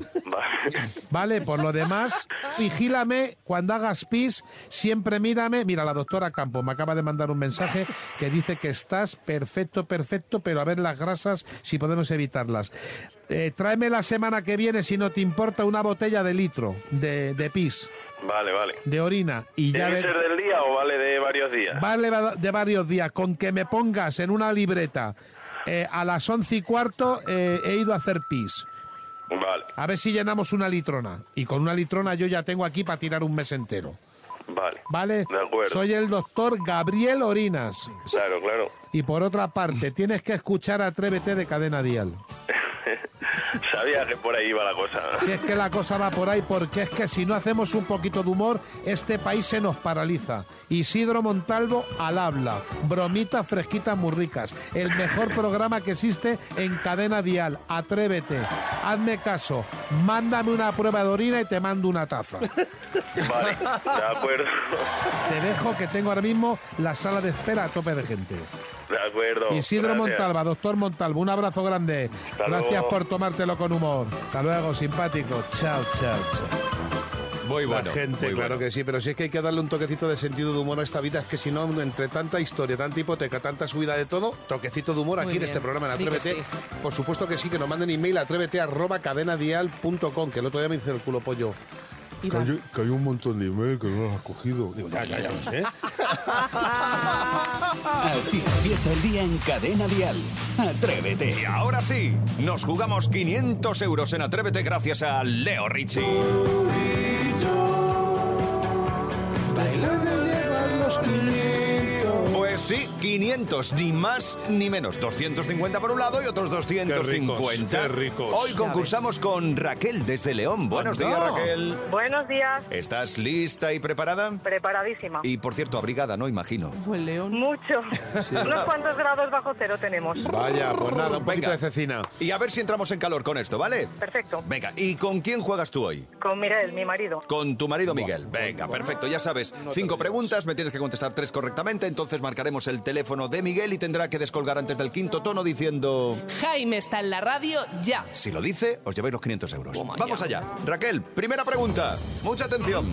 Vale, 1.10 1.40
por 1.40 1.60
lo 1.62 1.72
demás, 1.72 2.28
vigílame 2.58 3.38
cuando 3.44 3.74
hagas 3.74 4.04
pis, 4.04 4.44
siempre 4.68 5.18
mírame. 5.20 5.64
Mira, 5.64 5.84
la 5.84 5.94
doctora 5.94 6.30
Campo 6.30 6.62
me 6.62 6.72
acaba 6.72 6.94
de 6.94 7.02
mandar 7.02 7.30
un 7.30 7.38
mensaje 7.38 7.86
que 8.18 8.30
dice 8.30 8.56
que 8.56 8.68
estás 8.68 9.16
perfecto, 9.16 9.86
perfecto, 9.86 10.40
pero 10.40 10.60
a 10.60 10.64
ver 10.64 10.78
las 10.78 10.98
grasas 10.98 11.46
si 11.62 11.78
podemos 11.78 12.10
evitarlas. 12.10 12.72
Eh, 13.28 13.52
tráeme 13.56 13.88
la 13.90 14.02
semana 14.02 14.42
que 14.42 14.56
viene, 14.56 14.82
si 14.82 14.98
no 14.98 15.10
te 15.10 15.20
importa, 15.20 15.64
una 15.64 15.82
botella 15.82 16.22
de 16.22 16.34
litro 16.34 16.74
de, 16.90 17.32
de 17.34 17.48
pis, 17.48 17.88
Vale, 18.22 18.52
vale. 18.52 18.74
de 18.84 19.00
orina. 19.00 19.44
Y 19.56 19.72
ya 19.72 19.86
¿Tiene 19.86 20.00
que 20.02 20.06
ver- 20.06 20.14
ser 20.16 20.28
del 20.30 20.38
día 20.38 20.62
o 20.62 20.74
vale 20.74 20.98
de 20.98 21.18
varios 21.18 21.50
días? 21.52 21.80
Vale 21.80 22.10
va- 22.10 22.34
de 22.34 22.50
varios 22.50 22.86
días. 22.88 23.10
Con 23.12 23.36
que 23.36 23.50
me 23.52 23.64
pongas 23.66 24.18
en 24.20 24.30
una 24.30 24.52
libreta 24.52 25.14
eh, 25.66 25.86
a 25.90 26.04
las 26.04 26.28
once 26.28 26.56
y 26.56 26.62
cuarto 26.62 27.20
eh, 27.26 27.60
he 27.64 27.76
ido 27.76 27.92
a 27.92 27.96
hacer 27.96 28.20
pis. 28.28 28.66
Vale, 29.28 29.64
A 29.76 29.86
ver 29.86 29.96
si 29.98 30.12
llenamos 30.12 30.52
una 30.52 30.68
litrona. 30.68 31.22
Y 31.34 31.44
con 31.44 31.62
una 31.62 31.72
litrona 31.74 32.14
yo 32.14 32.26
ya 32.26 32.42
tengo 32.42 32.64
aquí 32.64 32.82
para 32.84 32.98
tirar 32.98 33.22
un 33.22 33.34
mes 33.34 33.52
entero. 33.52 33.96
vale. 34.48 34.80
¿Vale? 34.90 35.24
De 35.30 35.40
acuerdo. 35.46 35.70
Soy 35.70 35.92
el 35.92 36.08
doctor 36.08 36.56
Gabriel 36.66 37.22
Orinas. 37.22 37.88
Claro, 38.10 38.40
claro. 38.40 38.70
Y 38.92 39.02
por 39.04 39.22
otra 39.22 39.46
parte, 39.48 39.92
tienes 39.92 40.22
que 40.22 40.32
escuchar 40.32 40.82
Atrévete 40.82 41.34
de 41.36 41.46
Cadena 41.46 41.80
Dial. 41.82 42.14
Sabía 43.72 44.06
que 44.06 44.16
por 44.16 44.34
ahí 44.34 44.48
iba 44.48 44.64
la 44.64 44.74
cosa. 44.74 45.00
Si 45.24 45.32
es 45.32 45.40
que 45.40 45.54
la 45.54 45.70
cosa 45.70 45.98
va 45.98 46.10
por 46.10 46.28
ahí, 46.28 46.42
porque 46.42 46.82
es 46.82 46.90
que 46.90 47.08
si 47.08 47.26
no 47.26 47.34
hacemos 47.34 47.74
un 47.74 47.84
poquito 47.84 48.22
de 48.22 48.30
humor, 48.30 48.60
este 48.84 49.18
país 49.18 49.46
se 49.46 49.60
nos 49.60 49.76
paraliza. 49.76 50.44
Isidro 50.68 51.22
Montalvo 51.22 51.84
al 51.98 52.18
habla. 52.18 52.58
Bromitas 52.84 53.46
fresquitas 53.46 53.96
muy 53.96 54.12
ricas. 54.12 54.54
El 54.74 54.94
mejor 54.94 55.34
programa 55.34 55.80
que 55.80 55.92
existe 55.92 56.38
en 56.56 56.76
cadena 56.76 57.22
dial. 57.22 57.58
Atrévete. 57.68 58.38
Hazme 58.84 59.18
caso. 59.18 59.64
Mándame 60.04 60.52
una 60.52 60.72
prueba 60.72 61.02
de 61.02 61.08
orina 61.08 61.40
y 61.40 61.44
te 61.44 61.60
mando 61.60 61.88
una 61.88 62.06
taza. 62.06 62.38
Vale, 63.28 63.56
de 63.56 64.18
acuerdo. 64.18 64.44
Te 65.28 65.40
dejo 65.46 65.76
que 65.76 65.86
tengo 65.88 66.10
ahora 66.10 66.22
mismo 66.22 66.58
la 66.78 66.94
sala 66.94 67.20
de 67.20 67.30
espera 67.30 67.64
a 67.64 67.68
tope 67.68 67.94
de 67.94 68.02
gente. 68.04 68.34
De 68.88 68.98
acuerdo. 68.98 69.54
Isidro 69.54 69.94
gracias. 69.94 70.08
Montalva, 70.08 70.44
doctor 70.44 70.76
Montalvo, 70.76 71.20
un 71.20 71.28
abrazo 71.28 71.62
grande. 71.62 72.10
Hasta 72.32 72.44
Gracias 72.48 72.70
luego. 72.72 72.88
por 72.88 73.04
tomártelo 73.10 73.58
con 73.58 73.72
humor. 73.72 74.06
Hasta 74.26 74.42
luego, 74.42 74.72
simpático. 74.74 75.42
Chao, 75.50 75.84
chao, 76.00 76.18
chao. 76.32 77.48
Muy 77.48 77.64
La 77.66 77.68
bueno. 77.80 77.90
gente, 77.90 78.26
muy 78.26 78.34
claro 78.36 78.54
bueno. 78.54 78.58
que 78.60 78.70
sí, 78.70 78.84
pero 78.84 79.00
si 79.00 79.10
es 79.10 79.16
que 79.16 79.24
hay 79.24 79.28
que 79.28 79.42
darle 79.42 79.58
un 79.60 79.68
toquecito 79.68 80.08
de 80.08 80.16
sentido 80.16 80.52
de 80.52 80.60
humor 80.60 80.78
a 80.78 80.84
esta 80.84 81.00
vida, 81.00 81.18
es 81.18 81.26
que 81.26 81.36
si 81.36 81.50
no, 81.50 81.64
entre 81.82 82.06
tanta 82.06 82.38
historia, 82.38 82.76
tanta 82.76 83.00
hipoteca, 83.00 83.40
tanta 83.40 83.66
subida 83.66 83.96
de 83.96 84.06
todo, 84.06 84.32
toquecito 84.46 84.94
de 84.94 85.00
humor 85.00 85.18
Muy 85.18 85.26
aquí 85.26 85.36
en 85.38 85.42
este 85.42 85.60
programa 85.60 85.88
en 85.88 85.92
Atrévete. 85.94 86.34
sí. 86.34 86.42
Por 86.80 86.94
supuesto 86.94 87.26
que 87.26 87.36
sí, 87.36 87.50
que 87.50 87.58
nos 87.58 87.68
manden 87.68 87.90
email 87.90 88.18
a 88.18 88.20
atrévete 88.20 88.60
arroba 88.60 89.00
cadenadial.com, 89.00 90.30
que 90.30 90.38
el 90.38 90.46
otro 90.46 90.60
día 90.60 90.68
me 90.68 90.76
hice 90.76 90.92
el 90.92 91.00
culo 91.00 91.18
pollo. 91.20 91.52
Que 92.20 92.36
hay, 92.36 92.60
que 92.74 92.82
hay 92.82 92.88
un 92.88 93.02
montón 93.02 93.38
de 93.38 93.46
email 93.46 93.78
que 93.78 93.88
no 93.88 94.02
los 94.04 94.14
has 94.14 94.20
cogido. 94.22 94.72
Digo, 94.74 94.88
ya, 94.90 95.04
ya, 95.04 95.20
ya 95.20 95.30
lo 95.30 95.42
sé. 95.42 95.62
Así 98.18 98.42
empieza 98.56 98.92
el 98.92 99.02
día 99.02 99.22
en 99.22 99.38
Cadena 99.38 99.86
Dial. 99.88 100.16
Atrévete. 100.58 101.40
Y 101.40 101.44
ahora 101.44 101.80
sí, 101.80 102.14
nos 102.38 102.64
jugamos 102.64 103.08
500 103.08 103.82
euros 103.82 104.12
en 104.12 104.22
Atrévete 104.22 104.62
gracias 104.62 105.02
a 105.02 105.24
Leo 105.24 105.68
Richie. 105.68 106.04
Sí, 112.70 112.88
500, 113.00 113.72
ni 113.72 113.92
más 113.92 114.38
ni 114.48 114.70
menos. 114.70 115.00
250 115.00 115.80
por 115.80 115.90
un 115.90 115.98
lado 115.98 116.22
y 116.22 116.26
otros 116.26 116.50
250. 116.50 117.68
Qué 117.68 117.88
ricos. 117.88 118.32
Hoy 118.32 118.52
concursamos 118.52 119.18
con 119.18 119.56
Raquel 119.56 120.06
desde 120.06 120.34
León. 120.34 120.68
Buenos 120.68 120.96
días. 120.96 121.18
Raquel. 121.18 121.74
Buenos 121.90 122.28
días, 122.28 122.62
¿Estás 122.70 123.18
lista 123.18 123.72
y 123.72 123.80
preparada? 123.80 124.30
preparadísima. 124.40 125.18
Y 125.24 125.38
por 125.38 125.54
cierto, 125.54 125.78
abrigada, 125.78 126.16
¿no? 126.16 126.28
Imagino. 126.28 126.70
Buen 126.86 127.06
león. 127.06 127.32
Mucho. 127.32 127.80
Unos 128.30 128.64
cuantos 128.64 128.96
grados 128.96 129.28
bajo 129.32 129.52
cero 129.58 129.74
tenemos. 129.76 130.22
Vaya, 130.30 130.72
pues 130.72 130.94
nada, 130.94 131.18
un 131.18 131.24
poquito 131.24 131.48
Venga. 131.48 131.50
de 131.50 131.58
cecina. 131.58 132.02
Y 132.20 132.30
a 132.30 132.38
ver 132.38 132.52
si 132.52 132.60
entramos 132.60 132.88
en 132.92 133.00
calor 133.00 133.24
con 133.24 133.36
esto, 133.36 133.58
¿vale? 133.58 133.88
Perfecto. 133.98 134.44
Venga, 134.46 134.72
¿y 134.76 134.94
con 134.94 135.22
quién 135.22 135.40
juegas 135.40 135.72
tú 135.72 135.86
hoy? 135.86 136.06
Con 136.22 136.38
Miguel, 136.38 136.72
mi 136.72 136.84
marido. 136.84 137.20
Con 137.26 137.56
tu 137.56 137.66
marido 137.66 137.96
Miguel. 137.96 138.28
Venga, 138.30 138.68
perfecto. 138.68 139.08
Ya 139.08 139.18
sabes, 139.18 139.52
cinco 139.72 139.98
preguntas, 139.98 140.46
me 140.46 140.54
tienes 140.54 140.72
que 140.72 140.78
contestar 140.78 141.12
tres 141.12 141.32
correctamente, 141.32 141.88
entonces 141.88 142.20
marcaremos 142.22 142.59
el 142.66 142.82
teléfono 142.82 143.28
de 143.28 143.42
Miguel 143.42 143.72
y 143.72 143.78
tendrá 143.78 144.08
que 144.08 144.18
descolgar 144.18 144.58
antes 144.58 144.76
del 144.78 144.90
quinto 144.90 145.22
tono 145.22 145.42
diciendo... 145.42 146.18
Jaime 146.40 146.76
está 146.78 147.00
en 147.00 147.10
la 147.10 147.20
radio 147.20 147.60
ya. 147.82 148.04
Si 148.12 148.30
lo 148.30 148.40
dice, 148.40 148.80
os 148.84 148.94
lleváis 148.94 149.12
los 149.12 149.20
500 149.20 149.52
euros. 149.54 149.78
Vamos 149.98 150.22
allá. 150.22 150.42
Raquel, 150.64 151.02
primera 151.02 151.44
pregunta. 151.44 151.98
Mucha 152.22 152.44
atención. 152.44 152.92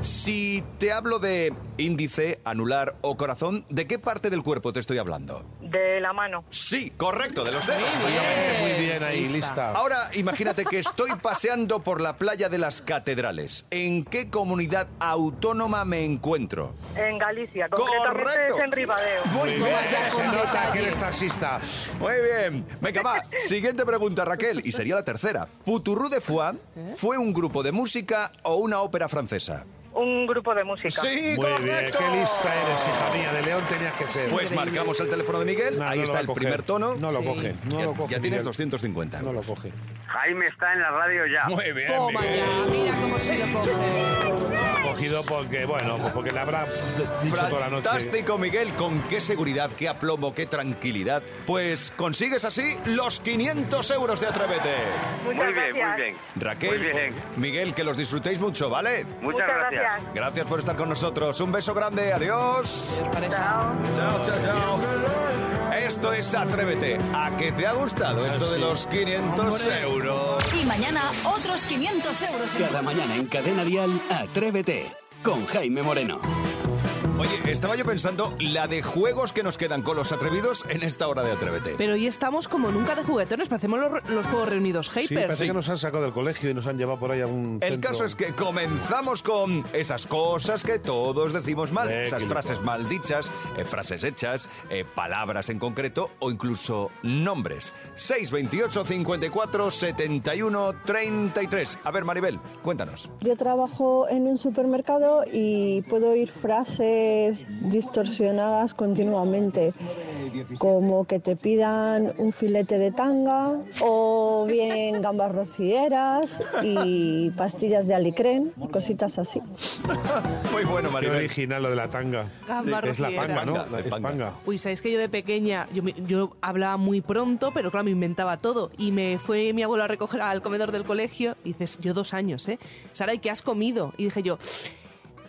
Si 0.00 0.62
te 0.78 0.92
hablo 0.92 1.18
de 1.18 1.54
índice, 1.78 2.40
anular 2.44 2.96
o 3.00 3.16
corazón, 3.16 3.64
¿de 3.70 3.86
qué 3.86 3.98
parte 3.98 4.28
del 4.28 4.42
cuerpo 4.42 4.72
te 4.72 4.80
estoy 4.80 4.98
hablando? 4.98 5.46
De 5.74 6.00
la 6.00 6.12
mano. 6.12 6.44
Sí, 6.50 6.92
correcto, 6.96 7.42
de 7.42 7.50
los 7.50 7.66
dedos. 7.66 7.82
Exactamente, 7.82 8.60
muy 8.60 8.84
bien 8.84 9.02
ahí, 9.02 9.26
lista. 9.26 9.72
Ahora, 9.72 10.08
imagínate 10.14 10.64
que 10.64 10.78
estoy 10.78 11.10
paseando 11.20 11.82
por 11.82 12.00
la 12.00 12.16
playa 12.16 12.48
de 12.48 12.58
las 12.58 12.80
catedrales. 12.80 13.66
¿En 13.72 14.04
qué 14.04 14.30
comunidad 14.30 14.86
autónoma 15.00 15.84
me 15.84 16.04
encuentro? 16.04 16.74
En 16.94 17.18
Galicia. 17.18 17.68
Concretamente 17.68 18.22
Correcto. 18.22 18.56
es 18.56 18.60
en 18.62 18.70
Ribadeo. 18.72 19.24
Muy 19.32 19.50
bien, 19.54 19.66
Se 20.14 20.24
nota 20.28 20.70
que 20.72 20.78
eres 20.78 20.96
taxista. 20.96 21.60
Muy 21.98 22.14
bien. 22.22 22.64
Venga, 22.80 23.02
va. 23.02 23.22
Siguiente 23.36 23.84
pregunta, 23.84 24.24
Raquel. 24.24 24.62
Y 24.64 24.70
sería 24.70 24.94
la 24.94 25.02
tercera. 25.04 25.48
Poutourou 25.64 26.08
de 26.08 26.20
Foix 26.20 26.56
fue 26.96 27.18
un 27.18 27.32
grupo 27.32 27.64
de 27.64 27.72
música 27.72 28.30
o 28.44 28.56
una 28.56 28.80
ópera 28.80 29.08
francesa. 29.08 29.66
Un 29.94 30.26
grupo 30.26 30.54
de 30.54 30.64
música. 30.64 30.90
Sí, 30.90 31.34
Muy 31.36 31.46
bien, 31.62 31.86
qué 31.96 32.16
lista 32.18 32.52
eres, 32.64 32.86
hija 32.86 33.10
mía. 33.14 33.32
De 33.32 33.42
León 33.42 33.62
tenías 33.68 33.94
que 33.94 34.06
ser. 34.08 34.28
Pues 34.28 34.50
marcamos 34.52 34.98
el 35.00 35.08
teléfono 35.08 35.38
de 35.38 35.44
Miguel. 35.44 35.78
No, 35.78 35.84
Ahí 35.86 35.98
no 35.98 36.04
está 36.04 36.20
el 36.20 36.26
coger. 36.26 36.42
primer 36.42 36.62
tono. 36.62 36.96
No 36.96 37.12
lo 37.12 37.22
coge, 37.24 37.54
no 37.70 37.78
ya, 37.78 37.84
lo 37.86 37.92
coge, 37.94 38.12
ya 38.14 38.20
tienes 38.20 38.40
Miguel. 38.40 38.44
250. 38.44 39.22
No 39.22 39.32
lo 39.32 39.42
coge. 39.42 39.72
Jaime 40.08 40.46
está 40.48 40.72
en 40.72 40.80
la 40.80 40.90
radio 40.90 41.26
ya. 41.26 41.46
Muy 41.48 41.72
bien, 41.72 41.88
Toma 41.94 42.20
Miguel. 42.20 42.38
ya, 42.40 42.70
mira 42.70 42.94
cómo 43.00 43.18
se 43.18 43.38
lo 43.38 43.46
coge. 43.52 44.53
Cogido 44.94 45.24
porque, 45.24 45.64
bueno, 45.64 45.98
pues 45.98 46.12
porque 46.12 46.30
le 46.30 46.38
habrá 46.38 46.66
dicho 47.20 47.36
toda 47.48 47.60
la 47.62 47.68
noche. 47.68 47.88
Fantástico, 47.88 48.38
Miguel. 48.38 48.70
Con 48.74 49.00
qué 49.08 49.20
seguridad, 49.20 49.68
qué 49.76 49.88
aplomo, 49.88 50.32
qué 50.34 50.46
tranquilidad. 50.46 51.20
Pues 51.46 51.92
consigues 51.96 52.44
así 52.44 52.76
los 52.86 53.18
500 53.18 53.90
euros 53.90 54.20
de 54.20 54.28
Atrévete. 54.28 54.70
Muchas 55.24 55.44
Muy 55.44 55.52
bien, 55.52 55.74
gracias. 55.74 55.88
muy 55.98 56.02
bien. 56.02 56.16
Raquel, 56.36 56.78
Muy 56.78 56.88
bien. 56.92 57.14
Miguel, 57.36 57.74
que 57.74 57.82
los 57.82 57.96
disfrutéis 57.96 58.38
mucho, 58.38 58.70
¿vale? 58.70 59.04
Muchas, 59.04 59.22
Muchas 59.22 59.48
gracias. 59.48 59.82
gracias. 59.82 60.14
Gracias 60.14 60.46
por 60.46 60.58
estar 60.60 60.76
con 60.76 60.88
nosotros. 60.88 61.40
Un 61.40 61.50
beso 61.50 61.74
grande. 61.74 62.12
Adiós. 62.12 63.00
Chao. 63.20 63.72
Chao, 63.96 64.24
chao, 64.24 64.36
chao. 64.44 65.53
Esto 65.86 66.14
es 66.14 66.34
Atrévete. 66.34 66.98
¿A 67.12 67.36
que 67.36 67.52
te 67.52 67.66
ha 67.66 67.74
gustado 67.74 68.24
esto 68.26 68.50
de 68.50 68.58
los 68.58 68.86
500 68.86 69.66
euros? 69.82 70.42
Y 70.58 70.64
mañana 70.64 71.02
otros 71.24 71.60
500 71.64 72.22
euros. 72.22 72.50
Cada 72.58 72.80
mañana 72.80 73.14
en 73.16 73.26
Cadena 73.26 73.64
Dial, 73.64 74.00
Atrévete 74.08 74.90
con 75.22 75.44
Jaime 75.44 75.82
Moreno. 75.82 76.20
Oye, 77.16 77.52
estaba 77.52 77.76
yo 77.76 77.84
pensando 77.84 78.34
la 78.40 78.66
de 78.66 78.82
juegos 78.82 79.32
que 79.32 79.44
nos 79.44 79.56
quedan 79.56 79.82
con 79.82 79.96
los 79.96 80.10
atrevidos 80.10 80.64
en 80.68 80.82
esta 80.82 81.06
hora 81.06 81.22
de 81.22 81.30
Atrévete. 81.30 81.74
Pero 81.78 81.92
hoy 81.94 82.08
estamos 82.08 82.48
como 82.48 82.72
nunca 82.72 82.96
de 82.96 83.04
juguetones, 83.04 83.48
parecemos 83.48 83.78
los, 83.78 84.10
los 84.10 84.26
juegos 84.26 84.48
reunidos 84.48 84.90
Sí, 84.92 85.02
Hyper. 85.04 85.26
parece 85.26 85.46
que 85.46 85.52
nos 85.54 85.68
han 85.68 85.78
sacado 85.78 86.02
del 86.02 86.12
colegio 86.12 86.50
y 86.50 86.54
nos 86.54 86.66
han 86.66 86.76
llevado 86.76 86.98
por 86.98 87.12
ahí 87.12 87.20
a 87.20 87.28
un 87.28 87.60
El 87.62 87.74
centro. 87.74 87.90
caso 87.92 88.04
es 88.04 88.16
que 88.16 88.32
comenzamos 88.32 89.22
con 89.22 89.64
esas 89.72 90.06
cosas 90.08 90.64
que 90.64 90.80
todos 90.80 91.32
decimos 91.32 91.70
mal, 91.70 91.88
Eh, 91.88 92.06
esas 92.06 92.24
frases 92.24 92.60
mal 92.62 92.88
dichas, 92.88 93.30
eh, 93.56 93.64
frases 93.64 94.02
hechas, 94.02 94.50
eh, 94.70 94.84
palabras 94.84 95.50
en 95.50 95.60
concreto 95.60 96.10
o 96.18 96.32
incluso 96.32 96.90
nombres. 97.04 97.74
628 97.94 98.84
54 98.84 99.70
71 99.70 100.72
33. 100.84 101.78
A 101.84 101.90
ver, 101.92 102.04
Maribel, 102.04 102.40
cuéntanos. 102.62 103.08
Yo 103.20 103.36
trabajo 103.36 104.08
en 104.08 104.26
un 104.26 104.36
supermercado 104.36 105.22
y 105.32 105.82
puedo 105.82 106.10
oír 106.10 106.30
frases 106.32 107.03
distorsionadas 107.60 108.74
continuamente, 108.74 109.72
como 110.58 111.04
que 111.06 111.18
te 111.20 111.36
pidan 111.36 112.12
un 112.18 112.32
filete 112.32 112.78
de 112.78 112.90
tanga 112.90 113.60
o 113.80 114.46
bien 114.48 115.00
gambas 115.02 115.32
rocieras 115.32 116.42
y 116.62 117.30
pastillas 117.30 117.86
de 117.86 117.94
alicrén, 117.94 118.52
cositas 118.72 119.18
así. 119.18 119.40
Muy 120.52 120.64
bueno, 120.64 120.88
Qué 120.88 120.94
Maribel. 120.94 121.16
original 121.16 121.62
lo 121.62 121.70
de 121.70 121.76
la 121.76 121.88
tanga. 121.88 122.26
Gamba 122.48 122.80
es 122.80 122.98
la 123.00 123.08
rociera. 123.08 123.22
panga, 123.26 123.44
¿no? 123.44 123.66
La- 123.70 123.80
es 123.80 123.86
panga. 123.94 124.32
Uy, 124.46 124.58
¿sabéis 124.58 124.80
que 124.82 124.90
yo 124.92 124.98
de 124.98 125.08
pequeña, 125.08 125.68
yo, 125.72 125.82
me- 125.82 125.94
yo 126.06 126.30
hablaba 126.40 126.76
muy 126.76 127.00
pronto, 127.00 127.52
pero 127.52 127.70
claro, 127.70 127.84
me 127.84 127.90
inventaba 127.90 128.36
todo. 128.36 128.70
Y 128.78 128.90
me 128.92 129.18
fue 129.18 129.52
mi 129.52 129.62
abuelo 129.62 129.84
a 129.84 129.88
recoger 129.88 130.20
al 130.20 130.42
comedor 130.42 130.72
del 130.72 130.84
colegio 130.84 131.36
y 131.44 131.48
dices, 131.48 131.78
yo 131.80 131.94
dos 131.94 132.14
años, 132.14 132.48
¿eh? 132.48 132.58
Sara, 132.92 133.14
¿y 133.14 133.18
qué 133.18 133.30
has 133.30 133.42
comido? 133.42 133.92
Y 133.96 134.04
dije 134.04 134.22
yo, 134.22 134.38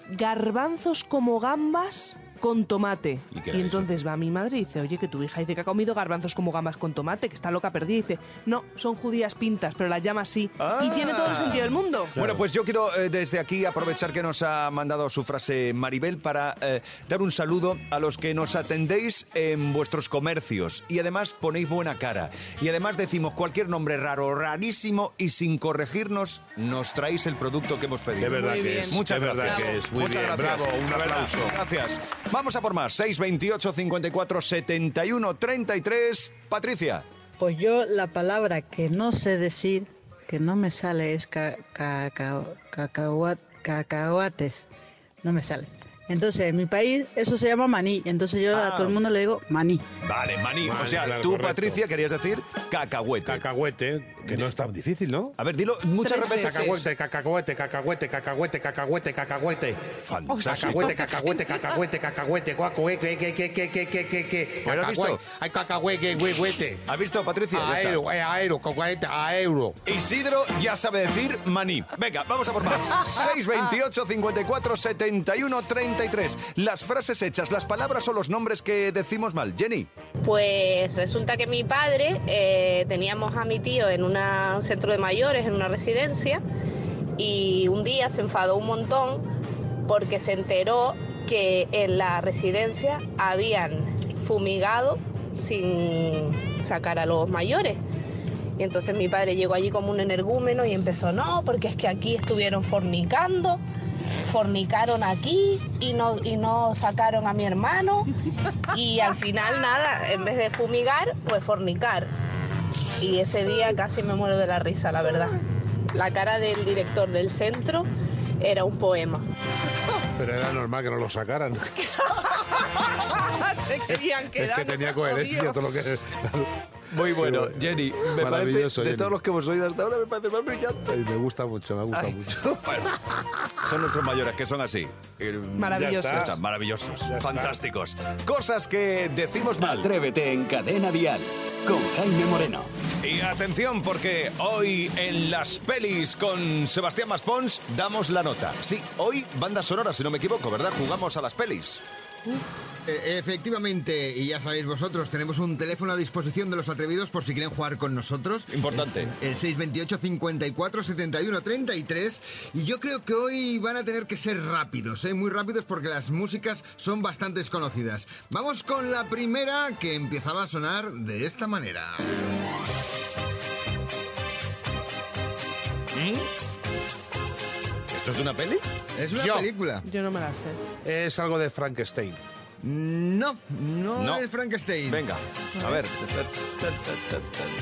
garbanzos 0.09 1.03
como 1.03 1.39
gambas 1.39 2.17
con 2.45 2.65
tomate. 2.65 3.19
¿Y 3.31 3.37
Y, 3.37 3.41
eso? 3.41 3.51
entonces 3.53 4.05
va 4.05 4.15
mi 4.17 4.29
madre 4.29 4.57
y 4.57 4.65
dice, 4.65 4.79
oye, 4.79 4.99
que 4.99 5.07
tu 5.07 5.23
hija 5.23 5.39
dice 5.39 5.55
que 5.55 5.61
ha 5.61 5.63
comido 5.63 5.95
garbanzos 5.95 6.35
como 6.35 6.51
gambas 6.51 6.77
con 6.77 6.93
tomate, 6.93 7.27
que 7.27 7.33
está 7.33 7.49
loca 7.49 7.71
perdida. 7.71 7.97
Y 7.97 8.01
dice, 8.03 8.19
no, 8.45 8.63
son 8.75 8.93
judías 8.93 9.33
pintas, 9.33 9.73
pero 9.75 9.89
las 9.89 9.99
llama 10.03 10.21
así. 10.21 10.47
Y 10.81 10.89
tiene 10.91 11.13
todo 11.13 11.25
el 11.31 11.35
sentido 11.35 11.63
del 11.63 11.71
mundo. 11.71 12.07
Bueno, 12.15 12.37
pues 12.37 12.53
yo 12.53 12.63
quiero 12.63 12.95
eh, 12.97 13.09
desde 13.09 13.39
aquí 13.39 13.65
aprovechar 13.65 14.13
que 14.13 14.21
nos 14.21 14.43
ha 14.43 14.69
mandado 14.69 15.09
su 15.09 15.23
frase 15.23 15.73
Maribel 15.73 16.19
para 16.19 16.55
eh, 16.61 16.81
dar 17.09 17.23
un 17.23 17.31
saludo 17.31 17.77
a 17.89 17.97
los 17.99 18.19
que 18.19 18.35
nos 18.35 18.55
atendéis 18.55 19.25
en 19.33 19.73
vuestros 19.73 20.07
comercios 20.07 20.83
y 20.87 20.99
además 20.99 21.35
ponéis 21.39 21.67
buena 21.67 21.95
cara. 21.97 22.29
Y 22.61 22.69
además 22.69 22.95
decimos 22.95 23.33
cualquier 23.33 23.69
nombre 23.69 23.97
raro, 23.97 24.35
rarísimo 24.35 25.13
y 25.17 25.29
sin 25.29 25.57
corregirnos 25.57 26.41
nos 26.57 26.93
traéis 26.93 27.25
el 27.25 27.35
producto 27.37 27.79
que 27.79 27.87
hemos 27.87 28.01
pedido. 28.01 28.27
Es 28.27 28.31
verdad 28.31 28.53
Muy 28.53 28.61
que 28.61 28.69
bien. 28.69 28.81
es. 28.83 28.91
Muchas 28.91 29.17
es 29.17 29.23
verdad 29.23 29.45
gracias. 29.45 29.67
que 29.69 29.77
es. 29.77 29.91
Muy 29.91 30.01
Muchas 30.03 30.21
bien. 30.21 30.35
gracias. 30.37 30.57
Bravo, 30.59 30.77
un 30.85 30.93
aplauso. 30.93 31.37
Gracias. 31.55 31.99
Vamos 32.35 32.53
a 32.57 32.61
por 32.61 32.73
más. 32.73 32.93
628 32.95 33.71
54 33.71 34.41
71 34.41 35.35
33. 35.35 36.33
Patricia. 36.49 37.01
Pues 37.39 37.55
yo 37.55 37.85
la 37.85 38.07
palabra 38.07 38.61
que 38.61 38.89
no 38.89 39.13
sé 39.13 39.37
decir, 39.37 39.85
que 40.27 40.41
no 40.41 40.57
me 40.57 40.69
sale, 40.69 41.13
es 41.13 41.27
ca- 41.27 41.55
cacao- 41.73 42.53
cacahuat- 42.73 43.39
cacahuates. 43.61 44.67
No 45.23 45.31
me 45.31 45.41
sale. 45.41 45.65
Entonces, 46.09 46.47
en 46.47 46.57
mi 46.57 46.65
país 46.65 47.07
eso 47.15 47.37
se 47.37 47.47
llama 47.47 47.67
maní. 47.69 48.01
Entonces 48.03 48.41
yo 48.41 48.57
Ah. 48.57 48.67
a 48.67 48.75
todo 48.75 48.87
el 48.87 48.93
mundo 48.93 49.09
le 49.09 49.19
digo 49.21 49.41
maní. 49.47 49.79
Vale, 50.05 50.37
maní. 50.39 50.69
o 50.69 50.85
sea, 50.85 51.05
claro, 51.05 51.21
tú, 51.21 51.31
correcto. 51.31 51.47
Patricia, 51.47 51.87
querías 51.87 52.11
decir 52.11 52.37
cacahuete. 52.69 53.25
Cacahuete, 53.27 54.14
que 54.25 54.37
no 54.37 54.47
es 54.47 54.55
tan 54.55 54.71
difícil, 54.73 55.11
¿no? 55.11 55.33
a 55.37 55.43
ver, 55.43 55.55
dilo 55.55 55.75
muchas 55.83 56.13
Tres 56.17 56.29
veces. 56.29 56.53
Cacahuete, 56.53 56.95
cacahuete, 56.95 57.55
cacahuete, 57.55 58.09
cacahuete, 58.09 58.59
cacahuete, 58.59 59.13
cacahuete. 59.13 59.75
Fantástico. 60.03 60.45
Cacahuete, 60.55 60.95
cacahuete, 60.95 61.45
cacahuete, 61.45 61.99
cacahuete, 61.99 62.53
guacué, 62.53 62.97
que, 62.97 63.17
que, 63.17 63.33
que, 63.33 63.51
que, 63.51 63.69
que, 63.69 63.87
que, 63.87 64.07
que, 64.07 64.27
que. 64.27 64.61
Bueno, 64.65 64.81
¿has 64.83 64.89
visto? 64.89 65.19
Ay, 65.39 65.49
cacahuete, 65.49 66.15
güete. 66.15 66.77
¿Has 66.87 66.97
visto, 66.97 67.23
Patricia? 67.23 67.59
Está. 67.59 67.73
Aero, 67.75 68.11
eh, 68.11 68.21
aero, 68.21 68.59
cacahuete, 68.59 69.07
aero. 69.09 69.73
Isidro 69.85 70.41
ya 70.61 70.75
sabe 70.77 70.99
decir 71.01 71.37
maní. 71.45 71.83
Venga, 71.97 72.23
vamos 72.27 72.47
a 72.47 72.53
por 72.53 72.63
más. 72.63 72.81
628 73.33 74.05
54 74.05 74.75
71 74.75 75.61
33. 75.63 76.37
Las 76.55 76.83
frases 76.83 77.21
hechas, 77.21 77.51
las 77.51 77.65
palabras 77.65 78.07
o 78.07 78.13
los 78.13 78.29
nombres 78.29 78.61
que 78.61 78.91
decimos 78.91 79.33
mal. 79.33 79.53
Jenny. 79.57 79.87
Pues 80.25 80.95
resulta 80.95 81.37
que 81.37 81.47
mi 81.47 81.63
padre, 81.63 82.21
eh, 82.27 82.85
teníamos 82.87 83.35
a 83.35 83.45
mi 83.45 83.59
tío 83.59 83.89
en 83.89 84.03
un 84.55 84.61
centro 84.61 84.91
de 84.91 84.97
mayores, 84.97 85.45
en 85.45 85.53
una 85.53 85.67
residencia, 85.67 86.41
y 87.17 87.67
un 87.67 87.83
día 87.83 88.09
se 88.09 88.21
enfadó 88.21 88.57
un 88.57 88.67
montón 88.67 89.21
porque 89.87 90.19
se 90.19 90.33
enteró 90.33 90.93
que 91.27 91.67
en 91.71 91.97
la 91.97 92.21
residencia 92.21 92.99
habían 93.17 93.85
fumigado 94.25 94.97
sin 95.39 96.31
sacar 96.61 96.99
a 96.99 97.05
los 97.05 97.29
mayores. 97.29 97.77
Y 98.57 98.63
entonces 98.63 98.97
mi 98.97 99.09
padre 99.09 99.35
llegó 99.35 99.53
allí 99.53 99.69
como 99.69 99.91
un 99.91 99.99
energúmeno 99.99 100.65
y 100.65 100.71
empezó, 100.71 101.11
no, 101.11 101.43
porque 101.45 101.67
es 101.67 101.75
que 101.75 101.87
aquí 101.87 102.15
estuvieron 102.15 102.63
fornicando, 102.63 103.59
fornicaron 104.31 105.03
aquí 105.03 105.59
y 105.79 105.93
no, 105.93 106.17
y 106.23 106.37
no 106.37 106.73
sacaron 106.73 107.27
a 107.27 107.33
mi 107.33 107.43
hermano. 107.43 108.05
Y 108.75 108.99
al 108.99 109.15
final 109.15 109.61
nada, 109.61 110.11
en 110.11 110.23
vez 110.23 110.37
de 110.37 110.49
fumigar, 110.49 111.13
pues 111.27 111.43
fornicar. 111.43 112.07
Y 113.01 113.19
ese 113.19 113.45
día 113.45 113.75
casi 113.75 114.01
me 114.03 114.15
muero 114.15 114.37
de 114.37 114.47
la 114.47 114.59
risa, 114.59 114.91
la 114.91 115.01
verdad. 115.01 115.27
La 115.93 116.11
cara 116.11 116.39
del 116.39 116.65
director 116.65 117.09
del 117.09 117.29
centro 117.29 117.83
era 118.39 118.63
un 118.65 118.77
poema. 118.77 119.19
Pero 120.17 120.33
era 120.33 120.51
normal 120.51 120.83
que 120.83 120.89
no 120.89 120.97
lo 120.97 121.09
sacaran. 121.09 121.53
Se 123.67 123.79
querían 123.87 124.25
Es 124.25 124.29
quedar. 124.31 124.57
que 124.57 124.65
tenía 124.65 124.93
coherencia 124.93 125.51
todo 125.51 125.63
lo 125.63 125.71
que. 125.71 125.97
Muy 126.95 127.11
bueno, 127.13 127.47
Jenny. 127.59 127.91
Me 128.15 128.23
parece, 128.23 128.63
de 128.63 128.69
Jenny. 128.69 128.97
todos 128.97 129.11
los 129.11 129.21
que 129.21 129.29
hemos 129.29 129.47
oído 129.47 129.67
hasta 129.67 129.83
ahora, 129.83 129.97
me 129.97 130.05
parece 130.05 130.29
más 130.29 130.43
brillante. 130.45 130.91
Ay, 130.91 131.05
me 131.07 131.15
gusta 131.17 131.45
mucho, 131.45 131.75
me 131.75 131.83
gusta 131.83 132.01
Ay. 132.01 132.13
mucho. 132.13 132.57
Bueno, 132.65 132.89
son 133.69 133.81
nuestros 133.81 134.03
mayores, 134.03 134.35
que 134.35 134.45
son 134.45 134.61
así. 134.61 134.87
Eh, 135.19 135.31
Maravillosos. 135.57 136.11
Ya 136.11 136.19
está, 136.19 136.35
maravillosos, 136.35 136.99
Ya 136.99 137.05
está. 137.17 137.21
fantásticos. 137.21 137.95
Cosas 138.25 138.67
que 138.67 139.09
decimos 139.15 139.59
mal. 139.59 139.79
Atrévete 139.79 140.31
en 140.31 140.45
Cadena 140.45 140.91
Dial 140.91 141.19
con 141.67 141.77
Jaime 141.95 142.25
Moreno. 142.25 142.61
Y 143.03 143.21
atención, 143.21 143.81
porque 143.81 144.31
hoy 144.39 144.91
en 144.97 145.29
las 145.31 145.59
pelis 145.59 146.15
con 146.15 146.65
Sebastián 146.67 147.07
Maspons 147.09 147.61
damos 147.75 148.09
la 148.09 148.23
nota. 148.23 148.51
Sí, 148.61 148.81
hoy 148.97 149.25
banda 149.39 149.61
sonora, 149.63 149.93
si 149.93 150.03
no 150.03 150.09
me 150.09 150.17
equivoco, 150.17 150.49
¿verdad? 150.49 150.71
Jugamos 150.79 151.15
a 151.17 151.21
las 151.21 151.33
pelis. 151.33 151.81
Eh, 152.87 153.17
efectivamente, 153.17 154.15
y 154.15 154.27
ya 154.27 154.39
sabéis 154.39 154.65
vosotros, 154.65 155.09
tenemos 155.09 155.39
un 155.39 155.57
teléfono 155.57 155.93
a 155.93 155.95
disposición 155.95 156.51
de 156.51 156.55
los 156.55 156.69
atrevidos 156.69 157.09
por 157.09 157.23
si 157.23 157.33
quieren 157.33 157.49
jugar 157.49 157.77
con 157.77 157.95
nosotros. 157.95 158.45
Importante. 158.53 159.07
El 159.21 159.35
628 159.35 159.97
54 159.97 160.83
71 160.83 161.41
33. 161.41 162.21
Y 162.53 162.65
yo 162.65 162.79
creo 162.79 163.03
que 163.03 163.13
hoy 163.13 163.57
van 163.59 163.77
a 163.77 163.83
tener 163.83 164.05
que 164.05 164.17
ser 164.17 164.39
rápidos, 164.43 165.03
¿eh? 165.05 165.13
muy 165.13 165.31
rápidos 165.31 165.65
porque 165.65 165.87
las 165.87 166.11
músicas 166.11 166.63
son 166.75 167.01
bastante 167.01 167.39
desconocidas. 167.39 168.07
Vamos 168.29 168.61
con 168.61 168.91
la 168.91 169.09
primera 169.09 169.69
que 169.79 169.95
empezaba 169.95 170.43
a 170.43 170.47
sonar 170.47 170.91
de 170.91 171.25
esta 171.25 171.47
manera. 171.47 171.95
¿Esto 178.05 178.11
es 178.11 178.17
de 178.17 178.21
una 178.21 178.33
peli? 178.37 178.57
Es 178.99 179.13
una 179.13 179.25
Yo. 179.25 179.35
película. 179.37 179.81
Yo 179.91 180.03
no 180.03 180.11
me 180.11 180.19
la 180.19 180.31
sé. 180.31 180.43
Es 181.07 181.17
algo 181.17 181.39
de 181.39 181.49
Frankenstein. 181.49 182.13
No, 182.61 183.35
no, 183.59 184.03
No. 184.03 184.17
es 184.17 184.29
Frankenstein. 184.29 184.91
Venga, 184.91 185.15
a 185.65 185.69
ver. 185.71 185.85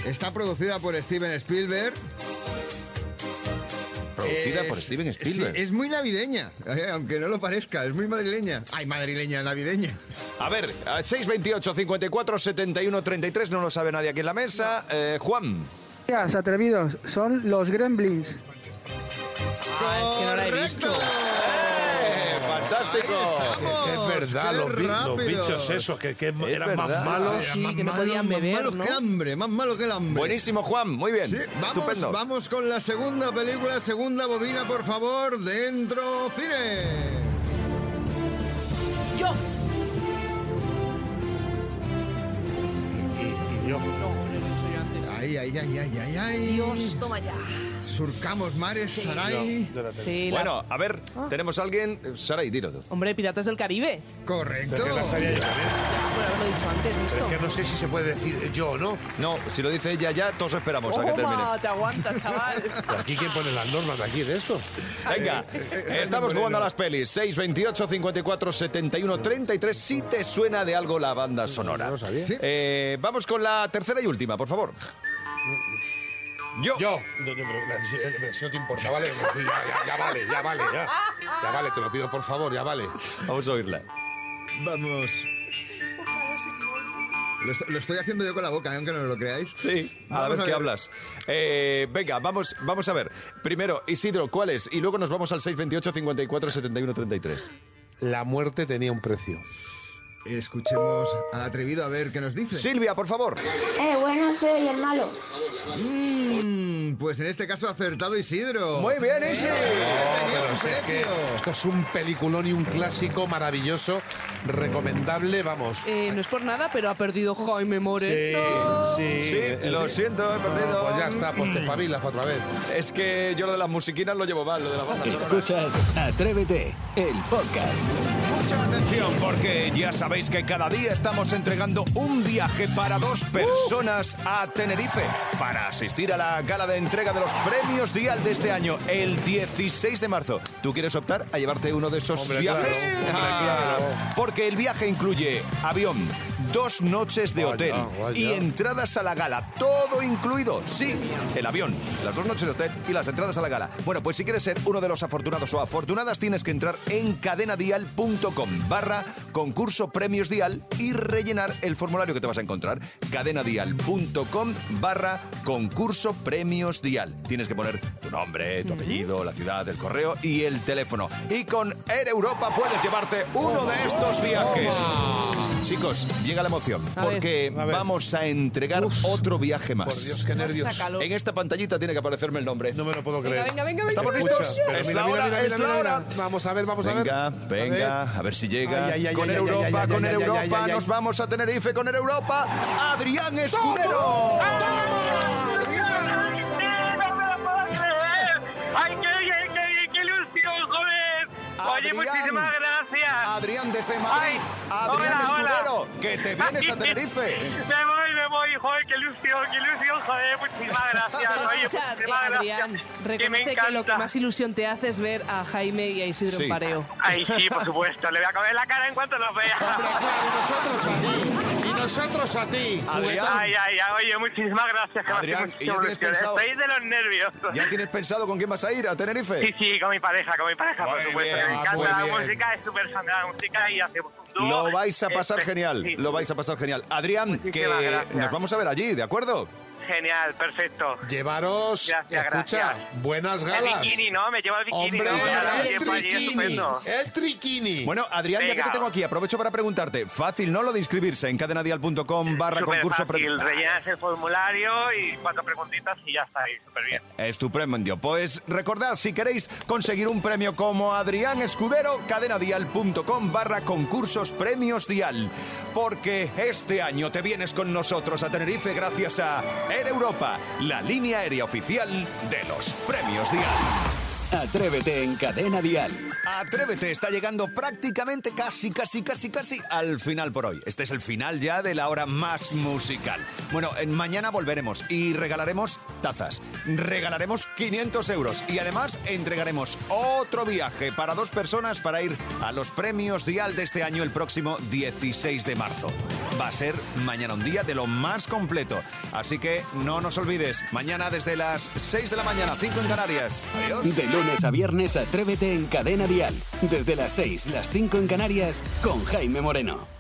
Está 0.06 0.32
producida 0.34 0.80
por 0.80 1.02
Steven 1.02 1.32
Spielberg. 1.32 1.94
Producida 4.18 4.62
Es- 4.64 4.68
por 4.68 4.82
Steven 4.82 5.08
Spielberg. 5.08 5.56
sí, 5.56 5.62
es 5.62 5.72
muy 5.72 5.88
navideña, 5.88 6.52
eh, 6.68 6.88
aunque 6.92 7.20
no 7.22 7.30
lo 7.30 7.40
parezca, 7.40 7.86
es 7.86 7.96
muy 7.96 8.10
madrileña. 8.10 8.64
Ay, 8.74 8.86
madrileña, 8.86 9.44
navideña. 9.44 9.92
A 10.40 10.50
ver, 10.50 10.66
a 10.86 11.02
628 11.04 11.74
54 11.74 12.38
71 12.38 13.02
33, 13.02 13.50
no 13.50 13.62
lo 13.62 13.72
sabe 13.72 13.94
nadie 13.94 14.10
aquí 14.10 14.20
en 14.20 14.26
la 14.26 14.34
mesa. 14.34 14.86
Eh, 14.92 15.18
Juan. 15.22 15.64
Días, 16.06 16.36
atrevidos, 16.36 16.98
son 17.06 17.50
los 17.50 17.70
Gremlins. 17.72 18.36
Ah, 19.86 20.00
es 20.02 20.12
que 20.20 20.26
no 20.26 20.36
la 20.36 20.48
he 20.48 20.52
visto. 20.64 20.88
¡Eh! 20.92 22.40
¡Fantástico! 22.48 23.14
Es 23.94 24.08
verdad, 24.34 24.52
qué 24.52 24.58
los, 24.58 24.76
bi- 24.76 24.84
los 24.84 24.90
rápidos. 25.08 25.48
bichos 25.48 25.70
esos 25.70 26.00
que, 26.00 26.16
que 26.16 26.28
eran 26.28 26.70
verdad. 26.70 26.76
más 26.76 27.06
malos. 27.06 27.44
Sí, 27.46 27.60
Más 27.62 27.76
que 27.76 27.84
no 27.84 27.92
malo, 27.92 28.04
podían 28.04 28.28
más 28.30 28.42
beber, 28.42 28.56
malo 28.56 28.72
¿no? 28.72 28.84
que 28.84 28.90
el 28.90 28.96
hambre, 28.96 29.36
más 29.36 29.50
malo 29.50 29.78
que 29.78 29.84
el 29.86 29.92
hambre. 29.92 30.20
Buenísimo, 30.20 30.64
Juan, 30.64 30.90
muy 30.92 31.12
bien. 31.12 31.30
Sí, 31.30 31.38
vamos, 31.62 31.78
Estupendo. 31.78 32.12
vamos 32.12 32.50
con 32.50 32.70
la 32.70 32.80
segunda 32.82 33.32
película, 33.32 33.80
segunda 33.80 34.26
bobina, 34.28 34.64
por 34.66 34.84
favor, 34.84 35.40
dentro 35.40 36.30
cine. 36.36 37.22
Yo. 39.18 39.28
Y, 43.20 43.66
y 43.66 43.70
yo. 43.70 43.80
No, 43.80 43.86
no 43.86 44.40
lo 44.40 44.48
he 44.48 44.50
dicho 44.50 44.68
yo 44.74 44.82
antes. 44.82 45.10
Ay, 45.18 45.38
ay, 45.38 45.58
ay, 45.58 45.78
ay, 45.80 45.98
ay, 46.02 46.18
ay. 46.18 46.48
Dios, 46.54 46.98
toma 47.00 47.20
ya. 47.20 47.34
Surcamos 47.88 48.56
mares, 48.56 48.92
Saray. 48.94 49.70
Yo 49.74 49.84
la 49.84 49.90
tengo. 49.90 50.04
Sí, 50.04 50.32
la- 50.32 50.38
Bueno, 50.38 50.66
a 50.70 50.78
ver, 50.78 51.00
tenemos 51.30 51.60
a 51.60 51.64
alguien. 51.64 52.00
Saray, 52.18 52.50
dilo 52.50 52.72
tú. 52.72 52.84
Hombre, 52.90 53.14
Piratas 53.16 53.46
del 53.46 53.58
Caribe. 53.58 54.02
Correcto. 54.26 54.72
Pero 54.78 54.86
que 54.86 55.02
la 55.02 55.06
sabía 55.08 55.32
yo 55.34 55.40
también. 55.40 55.68
Ya, 55.68 56.16
por 56.16 56.24
haberlo 56.24 56.46
dicho 56.46 56.70
antes, 56.70 56.92
Pero 56.94 57.04
¿visto? 57.04 57.18
es 57.18 57.38
que 57.38 57.44
no 57.46 57.52
sé 57.52 57.66
si 57.66 57.76
se 57.78 57.88
puede 57.88 58.14
decir 58.16 58.52
yo 58.52 58.72
o 58.72 58.78
no. 58.78 58.98
No, 59.20 59.38
si 59.50 59.62
lo 59.62 59.70
dice 59.70 59.92
ella 59.92 60.12
ya, 60.12 60.32
todos 60.32 60.54
esperamos 60.54 60.98
a 60.98 61.02
que 61.06 61.12
termine. 61.12 61.36
Toma, 61.38 61.60
te 61.62 61.68
aguanta, 61.68 62.16
chaval. 62.16 62.64
Pero 62.88 63.00
aquí 63.00 63.16
quién 63.16 63.32
pone 63.32 63.52
las 63.52 63.68
normas 63.72 63.98
de 63.98 64.04
aquí 64.06 64.24
de 64.24 64.38
esto. 64.38 64.60
Venga, 65.10 65.46
estamos 65.90 66.34
jugando 66.34 66.58
a 66.58 66.62
las 66.62 66.74
pelis. 66.74 67.10
628 67.10 67.88
54 67.88 68.52
71 68.52 69.20
33. 69.20 69.78
Si 69.78 70.02
te 70.04 70.24
suena 70.24 70.64
de 70.66 70.76
algo 70.76 70.98
la 71.00 71.14
banda 71.14 71.48
sonora. 71.48 71.86
No 71.86 71.92
lo 71.92 71.98
sabía. 71.98 72.26
Sí. 72.26 72.36
Eh, 72.42 72.98
vamos 73.00 73.28
con 73.28 73.44
la 73.44 73.68
tercera 73.72 74.02
y 74.02 74.06
última, 74.08 74.38
por 74.38 74.48
favor. 74.48 74.74
Yo. 76.62 76.78
Yo. 76.78 77.02
No, 77.20 77.34
no, 77.34 77.36
pero, 77.36 78.28
eh, 78.28 78.34
si 78.34 78.46
no 78.46 78.52
te 78.52 78.58
importa, 78.58 78.92
¿vale? 78.92 79.08
Ya, 79.08 79.44
ya, 79.44 79.86
ya 79.88 79.98
vale, 79.98 80.28
ya 80.30 80.42
vale, 80.42 80.64
ya. 80.74 80.88
Ya 81.44 81.52
vale, 81.52 81.72
te 81.72 81.82
lo 81.82 81.92
pido 81.92 82.10
por 82.12 82.22
favor, 82.24 82.54
ya 82.54 82.64
vale. 82.64 82.88
Vamos 83.28 83.48
a 83.48 83.52
oírla. 83.54 83.82
Vamos. 84.64 85.10
Lo, 87.46 87.52
est- 87.52 87.68
lo 87.68 87.78
estoy 87.78 87.98
haciendo 87.98 88.24
yo 88.24 88.34
con 88.34 88.44
la 88.44 88.50
boca, 88.50 88.72
¿eh? 88.72 88.78
aunque 88.78 88.92
no 88.94 89.04
lo 89.04 89.18
creáis. 89.18 89.52
Sí, 89.56 90.06
a 90.10 90.20
Vamos 90.22 90.30
ver 90.38 90.40
a 90.40 90.44
qué 90.44 90.50
ver. 90.52 90.56
hablas. 90.56 90.92
Eh, 91.28 91.88
venga, 91.92 92.20
vamos, 92.20 92.56
vamos 92.62 92.88
a 92.88 92.94
ver. 92.94 93.12
Primero, 93.44 93.84
Isidro, 93.88 94.30
¿cuál 94.30 94.50
es? 94.52 94.70
Y 94.72 94.80
luego 94.80 94.98
nos 94.98 95.10
vamos 95.10 95.32
al 95.34 95.42
628 95.42 95.92
54 95.92 96.52
71 96.52 96.94
33. 96.94 97.52
La 98.00 98.24
muerte 98.24 98.66
tenía 98.66 98.92
un 98.92 99.02
precio. 99.02 99.42
Escuchemos 100.26 101.10
al 101.34 101.42
atrevido 101.42 101.84
a 101.84 101.90
ver 101.90 102.14
qué 102.14 102.22
nos 102.22 102.34
dice. 102.34 102.56
Silvia, 102.56 102.96
por 102.96 103.08
favor. 103.08 103.36
Eh, 103.38 103.98
bueno, 104.00 104.34
soy 104.40 104.68
el 104.70 104.78
malo. 104.78 105.10
Mm, 105.76 106.23
pues 106.98 107.20
en 107.20 107.28
este 107.28 107.48
caso 107.48 107.68
ha 107.68 107.72
acertado 107.72 108.18
Isidro. 108.18 108.80
Muy 108.80 108.96
bien, 109.00 109.24
Isi. 109.32 109.44
Tenía 109.44 109.54
Pero 110.32 110.50
un 110.50 110.56
es 110.56 110.62
que- 110.64 110.70
es 110.72 110.82
que 110.84 110.94
precio. 111.06 111.36
esto 111.36 111.52
es 111.52 111.66
un 111.66 111.84
peliculón 111.86 112.48
y 112.48 112.54
un 112.54 112.64
clásico 112.66 113.28
maravilloso, 113.28 114.02
recomendable, 114.46 115.44
vamos. 115.44 115.80
Eh, 115.86 116.12
no 116.14 116.22
es 116.22 116.28
por 116.28 116.44
nada, 116.44 116.70
pero 116.72 116.90
ha 116.90 116.96
perdido 116.96 117.36
Jaime 117.36 117.80
Moreno. 117.80 118.40
sí. 118.98 119.22
Sí, 119.22 119.70
lo 119.70 119.88
siento, 119.90 120.24
he 120.36 120.40
perdido. 120.40 120.84
Pues 120.84 120.98
ya 120.98 121.08
está, 121.10 121.32
pues 121.34 121.54
te 121.54 121.60
espabilas 121.62 122.02
para 122.02 122.18
otra 122.18 122.26
vez. 122.26 122.40
Es 122.76 122.92
que 122.92 123.34
yo 123.38 123.46
lo 123.46 123.52
de 123.54 123.58
las 123.58 123.70
musiquinas 123.70 124.16
lo 124.16 124.26
llevo 124.26 124.46
mal, 124.46 124.64
lo 124.64 124.72
de 124.72 124.78
bandas 124.78 124.98
sonoras. 125.08 125.22
Escuchas 125.24 125.98
Atrévete, 125.98 126.74
el 126.96 127.14
podcast. 127.30 127.84
Mucha 128.36 128.64
atención 128.66 129.16
porque 129.20 129.72
ya 129.76 129.92
sabéis 129.94 130.30
que 130.30 130.46
cada 130.46 130.70
día 130.70 130.92
estamos 130.94 131.34
entregando 131.34 131.86
un 131.96 132.24
viaje 132.24 132.68
para 132.76 133.00
dos 133.00 133.24
personas 133.26 134.16
a 134.26 134.48
Tenerife 134.48 135.04
para 135.40 135.68
asistir 135.68 136.14
a 136.14 136.18
la 136.18 136.42
gala 136.42 136.68
de 136.68 136.78
entrega 136.84 137.14
de 137.14 137.20
los 137.22 137.32
premios 137.48 137.94
Dial 137.94 138.24
de 138.24 138.32
este 138.32 138.52
año, 138.52 138.78
el 138.88 139.16
16 139.24 140.00
de 140.02 140.08
marzo. 140.10 140.42
¿Tú 140.62 140.74
quieres 140.74 140.94
optar 140.96 141.26
a 141.32 141.38
llevarte 141.40 141.74
uno 141.74 141.90
de 141.90 142.00
esos 142.00 142.22
Hombre, 142.22 142.40
viajes? 142.42 142.78
claro, 142.78 142.98
hombre, 142.98 143.12
Ah, 143.14 143.76
claro. 143.78 144.14
Porque 144.16 144.48
el 144.48 144.58
viaje 144.58 144.88
incluye 144.88 145.42
avión, 145.64 145.98
dos 146.52 146.82
noches 146.82 147.34
de 147.34 147.44
Vaya, 147.46 147.54
hotel 147.56 147.74
vaya. 148.02 148.20
y 148.20 148.34
entradas 148.34 148.98
a 148.98 149.04
la 149.04 149.16
gala, 149.16 149.50
todo 149.58 150.02
incluido. 150.04 150.62
Sí, 150.66 151.00
el 151.36 151.46
avión, 151.46 151.74
las 152.04 152.16
dos 152.16 152.26
noches 152.26 152.44
de 152.44 152.52
hotel 152.52 152.72
y 152.90 152.94
las 152.94 153.08
entradas 153.08 153.38
a 153.38 153.42
la 153.42 153.50
gala. 153.50 153.70
Bueno, 153.86 154.04
pues 154.04 154.18
si 154.18 154.24
quieres 154.26 154.44
ser 154.44 154.58
uno 154.66 154.82
de 154.82 154.90
los 154.90 155.04
afortunados 155.04 155.54
o 155.54 155.62
afortunadas, 155.62 156.20
tienes 156.20 156.44
que 156.44 156.52
entrar 156.52 156.76
en 156.90 157.14
cadenadial.com 157.16 158.50
barra 158.70 159.06
concurso 159.32 159.90
premios 159.90 160.28
dial 160.30 160.66
y 160.78 160.94
rellenar 160.94 161.54
el 161.62 161.76
formulario 161.76 162.14
que 162.14 162.22
te 162.22 162.28
vas 162.28 162.38
a 162.38 162.42
encontrar. 162.42 162.80
cadenadial.com 163.12 164.54
barra 164.82 165.22
concurso 165.44 166.14
premios 166.14 166.73
dial. 166.82 167.14
Tienes 167.28 167.48
que 167.48 167.56
poner 167.56 167.80
tu 168.02 168.10
nombre, 168.12 168.64
tu 168.64 168.74
apellido, 168.74 169.24
la 169.24 169.34
ciudad, 169.34 169.68
el 169.70 169.78
correo 169.78 170.16
y 170.22 170.44
el 170.44 170.62
teléfono. 170.62 171.08
Y 171.30 171.44
con 171.46 171.76
Air 171.90 172.08
Europa 172.10 172.54
puedes 172.56 172.82
llevarte 172.82 173.26
uno 173.34 173.66
de 173.66 173.76
estos 173.86 174.22
viajes. 174.22 174.76
Chicos, 175.64 176.08
llega 176.26 176.42
la 176.44 176.50
emoción, 176.50 176.82
A 176.98 177.06
ver. 177.06 177.14
porque 177.14 177.54
A 177.58 177.64
ver. 177.64 177.74
vamos 177.76 178.14
a 178.14 178.26
entregar 178.26 178.84
otro 179.04 179.40
viaje 179.40 179.76
más. 179.76 179.88
Por 179.88 179.98
Dios, 179.98 180.26
qué 180.26 180.36
nervios. 180.36 180.78
En 181.00 181.12
esta 181.14 181.34
pantallita 181.34 181.80
tiene 181.80 181.94
que 181.94 182.00
aparecerme 182.00 182.40
el 182.40 182.46
nombre. 182.46 182.74
No 182.74 182.84
me 182.84 182.92
lo 182.94 183.02
puedo 183.02 183.22
Venga, 183.22 183.30
creer. 183.44 183.46
venga, 183.52 183.64
venga, 183.64 183.84
venga. 183.86 183.90
¿Estamos 184.02 184.14
Escucha, 184.16 184.40
listos? 184.40 184.60
pero 184.68 184.78
Es 184.80 184.88
mira, 184.90 185.00
la 185.02 185.08
mira, 185.08 185.16
hora, 185.16 185.26
mira, 185.26 185.42
es 185.42 185.54
mira, 185.58 185.68
la 185.70 185.76
mira. 185.78 185.96
hora. 185.98 186.06
Vamos 186.18 186.46
a 186.46 186.54
ver, 186.54 186.66
vamos 186.66 186.86
a 186.88 186.94
ver. 186.94 187.04
Venga, 187.06 187.26
A 187.28 187.30
ver. 187.30 187.70
venga, 187.72 188.02
a 188.18 188.22
ver 188.22 188.36
si 188.36 188.48
llega. 188.50 188.86
Ay, 188.88 188.92
ay, 188.94 189.08
ay, 189.08 189.16
con 189.16 189.30
ay, 189.30 189.36
Air 189.36 189.42
ay, 189.42 189.48
Europa, 189.48 189.82
ay, 189.82 189.88
con 189.88 190.04
ay, 190.06 190.10
Air 190.12 190.16
ay, 190.18 190.22
Europa, 190.22 190.42
ay, 190.42 190.50
ay, 190.54 190.72
nos 190.72 190.84
ay. 190.84 190.90
vamos 190.90 191.20
a 191.22 191.28
Tenerife 191.30 191.74
con 191.74 191.88
Air 191.88 191.96
Europa. 191.96 192.48
Adrián 192.94 193.38
Escudero. 193.40 194.40
Oye, 201.72 201.90
Adrián. 201.90 201.96
muchísimas 201.96 202.52
gracias. 202.52 203.14
Adrián 203.28 203.72
desde 203.72 204.00
Madrid. 204.00 204.28
Ay, 204.30 204.40
Adrián 204.70 204.92
hola, 204.92 205.30
hola. 205.30 205.44
Escudero, 205.50 205.88
que 206.02 206.18
te 206.18 206.36
vienes 206.42 206.70
a 206.70 206.78
Tenerife. 206.78 207.38
Me 207.68 207.86
voy, 207.86 208.14
me 208.16 208.28
voy, 208.28 208.56
joder, 208.60 208.86
qué 208.86 208.94
ilusión, 209.00 209.46
qué 209.52 209.58
ilusión, 209.58 210.02
joder, 210.02 210.38
muchísimas 210.38 210.84
gracias. 210.94 211.32
Oye, 211.42 211.62
Escucha, 211.66 211.78
eh, 211.84 211.96
muchísimas 211.96 212.24
Adrián, 212.24 212.72
gracias. 212.74 212.92
Que 213.04 213.30
reconoce 213.30 213.72
lo 213.72 213.86
que 213.86 213.94
más 213.96 214.16
ilusión 214.16 214.54
te 214.54 214.68
hace 214.68 214.88
es 214.90 215.00
ver 215.00 215.24
a 215.30 215.44
Jaime 215.46 215.88
y 215.90 216.02
a 216.02 216.06
Isidro 216.06 216.38
Sí. 216.38 216.44
en 216.44 216.50
pareo. 216.50 216.86
Ay, 217.00 217.26
sí, 217.26 217.50
por 217.50 217.64
supuesto, 217.66 218.12
le 218.12 218.20
voy 218.20 218.30
a 218.30 218.34
comer 218.34 218.54
la 218.54 218.66
cara 218.66 218.88
en 218.88 218.94
cuanto 218.94 219.18
los 219.18 219.36
vea. 219.36 219.58
nosotros 219.60 220.86
a 220.86 221.02
ti. 221.02 221.08
Y 221.52 221.53
nosotros 221.84 222.36
a 222.38 222.46
ti. 222.46 222.82
Adrián. 222.88 223.28
Ay, 223.30 223.52
ay, 223.60 223.78
ay, 223.78 224.06
oye, 224.06 224.18
muchísimas 224.18 224.66
gracias, 224.68 225.06
que 225.06 225.12
Adrián, 225.12 225.54
¿y 225.60 225.66
ya 225.66 225.74
tienes 225.80 225.98
ilusión. 225.98 226.12
pensado? 226.12 226.40
Estoy 226.40 226.56
de 226.56 226.68
los 226.68 226.82
nervios. 226.84 227.30
¿Ya 227.54 227.70
tienes 227.70 227.90
pensado 227.90 228.26
con 228.26 228.38
quién 228.38 228.50
vas 228.50 228.64
a 228.64 228.72
ir 228.72 228.88
a 228.88 228.96
Tenerife? 228.96 229.46
Sí, 229.46 229.54
sí, 229.60 229.80
con 229.80 229.90
mi 229.90 230.00
pareja, 230.00 230.32
con 230.38 230.48
mi 230.48 230.56
pareja, 230.56 230.86
por 230.86 230.98
supuesto. 231.04 231.20
bien, 231.36 231.48
me 231.48 231.54
encanta 231.54 231.76
muy 231.76 231.86
la 231.88 232.04
bien. 232.04 232.18
música, 232.22 232.54
es 232.54 232.64
súper 232.66 232.92
sana 232.94 233.20
la 233.20 233.28
música 233.28 233.72
y 233.72 233.82
hacemos 233.82 234.12
un 234.18 234.34
dúo. 234.50 234.50
Lo 234.68 234.72
vais 234.72 235.04
a 235.04 235.10
pasar 235.10 235.40
Este, 235.40 235.52
genial, 235.52 235.84
sí. 235.86 235.96
lo 235.98 236.12
vais 236.12 236.32
a 236.32 236.36
pasar 236.36 236.58
genial. 236.58 236.84
Adrián, 236.90 237.40
que 237.40 237.68
gracias. 237.68 238.12
nos 238.16 238.32
vamos 238.32 238.54
a 238.54 238.58
ver 238.58 238.68
allí, 238.70 238.96
¿de 238.96 239.04
acuerdo? 239.04 239.48
Genial, 239.88 240.34
perfecto. 240.36 240.98
Llevaros, 241.08 241.88
Gracias, 241.90 242.26
escucha, 242.26 242.58
gracias. 242.58 243.02
buenas 243.04 243.42
El 243.42 243.50
galas. 243.50 243.82
bikini, 243.82 244.12
¿no? 244.12 244.32
Me 244.32 244.42
llevo 244.42 244.58
el 244.58 244.66
bikini. 244.66 244.84
Hombre, 244.92 245.10
¿no? 245.10 245.28
El 245.28 245.34
allí, 245.48 245.76
triquini, 245.78 246.26
estupendo. 246.26 246.82
el 246.86 247.12
triquini. 247.14 247.86
Bueno, 247.86 248.06
Adrián, 248.12 248.46
ya 248.46 248.56
que 248.56 248.64
te 248.64 248.70
tengo 248.72 248.86
aquí, 248.88 249.04
aprovecho 249.04 249.38
para 249.38 249.52
preguntarte. 249.52 250.06
Fácil, 250.08 250.52
¿no? 250.52 250.64
Lo 250.64 250.72
de 250.74 250.80
inscribirse 250.80 251.30
en 251.30 251.38
cadenadial.com 251.38 252.38
barra 252.38 252.62
concurso 252.62 253.06
fácil, 253.06 253.40
rellenas 253.40 253.86
el 253.88 253.98
formulario 253.98 254.72
y 254.94 255.18
cuatro 255.22 255.44
preguntitas 255.44 255.98
y 256.06 256.14
ya 256.14 256.22
está 256.24 256.44
ahí, 256.44 256.54
súper 256.66 256.84
bien. 256.86 257.02
Estupendo. 257.18 257.54
Pues 257.98 258.42
recordad, 258.48 258.96
si 258.96 259.14
queréis 259.14 259.50
conseguir 259.68 260.08
un 260.08 260.22
premio 260.22 260.54
como 260.54 260.94
Adrián 260.94 261.42
Escudero, 261.42 262.00
cadenadial.com 262.08 263.32
barra 263.32 263.62
concursos 263.62 264.32
premios 264.34 264.88
dial. 264.88 265.30
Porque 265.74 266.30
este 266.38 266.82
año 266.82 267.12
te 267.12 267.22
vienes 267.22 267.54
con 267.54 267.72
nosotros 267.74 268.22
a 268.24 268.30
Tenerife 268.30 268.74
gracias 268.74 269.20
a 269.20 269.42
Air 269.74 269.88
Europa, 269.88 270.38
la 270.62 270.82
línea 270.84 271.20
aérea 271.20 271.44
oficial 271.46 271.90
de 272.30 272.44
los 272.48 272.74
premios 272.86 273.32
dial. 273.32 273.93
Atrévete 274.34 275.04
en 275.04 275.16
Cadena 275.16 275.62
Dial. 275.62 275.92
Atrévete 276.26 276.90
está 276.90 277.10
llegando 277.10 277.48
prácticamente 277.50 278.32
casi, 278.32 278.72
casi, 278.72 279.04
casi, 279.04 279.30
casi 279.30 279.62
al 279.70 280.00
final 280.00 280.32
por 280.32 280.48
hoy. 280.48 280.60
Este 280.66 280.84
es 280.84 280.92
el 280.92 281.02
final 281.02 281.40
ya 281.40 281.62
de 281.62 281.76
la 281.76 281.88
hora 281.88 282.08
más 282.08 282.52
musical. 282.52 283.22
Bueno, 283.52 283.70
en 283.78 283.92
mañana 283.92 284.32
volveremos 284.32 284.84
y 284.90 285.14
regalaremos 285.14 285.80
tazas, 286.02 286.42
regalaremos 286.66 287.46
500 287.56 288.10
euros 288.10 288.44
y 288.48 288.58
además 288.58 289.00
entregaremos 289.06 289.78
otro 289.90 290.46
viaje 290.46 290.92
para 290.92 291.14
dos 291.14 291.30
personas 291.30 291.80
para 291.80 292.02
ir 292.02 292.16
a 292.42 292.52
los 292.52 292.72
premios 292.72 293.26
Dial 293.26 293.56
de 293.56 293.64
este 293.64 293.84
año 293.84 294.02
el 294.02 294.10
próximo 294.10 294.58
16 294.72 295.46
de 295.46 295.56
marzo. 295.56 295.94
Va 296.42 296.48
a 296.48 296.52
ser 296.52 296.74
mañana 297.06 297.36
un 297.36 297.44
día 297.44 297.62
de 297.62 297.76
lo 297.76 297.86
más 297.86 298.28
completo. 298.28 298.82
Así 299.12 299.38
que 299.38 299.62
no 299.84 300.02
nos 300.02 300.18
olvides, 300.18 300.64
mañana 300.72 301.12
desde 301.12 301.36
las 301.36 301.70
6 301.76 302.10
de 302.10 302.18
la 302.18 302.24
mañana, 302.24 302.56
5 302.60 302.80
en 302.80 302.88
Canarias. 302.88 303.46
Adiós. 303.64 303.96
De 303.96 304.08
lunes 304.24 304.44
a 304.46 304.52
viernes, 304.52 304.96
atrévete 304.96 305.54
en 305.54 305.66
Cadena 305.66 306.08
Dial. 306.08 306.34
Desde 306.62 306.96
las 306.96 307.12
6, 307.14 307.48
las 307.48 307.70
5 307.70 307.98
en 307.98 308.08
Canarias, 308.08 308.64
con 308.82 309.04
Jaime 309.06 309.42
Moreno. 309.42 309.93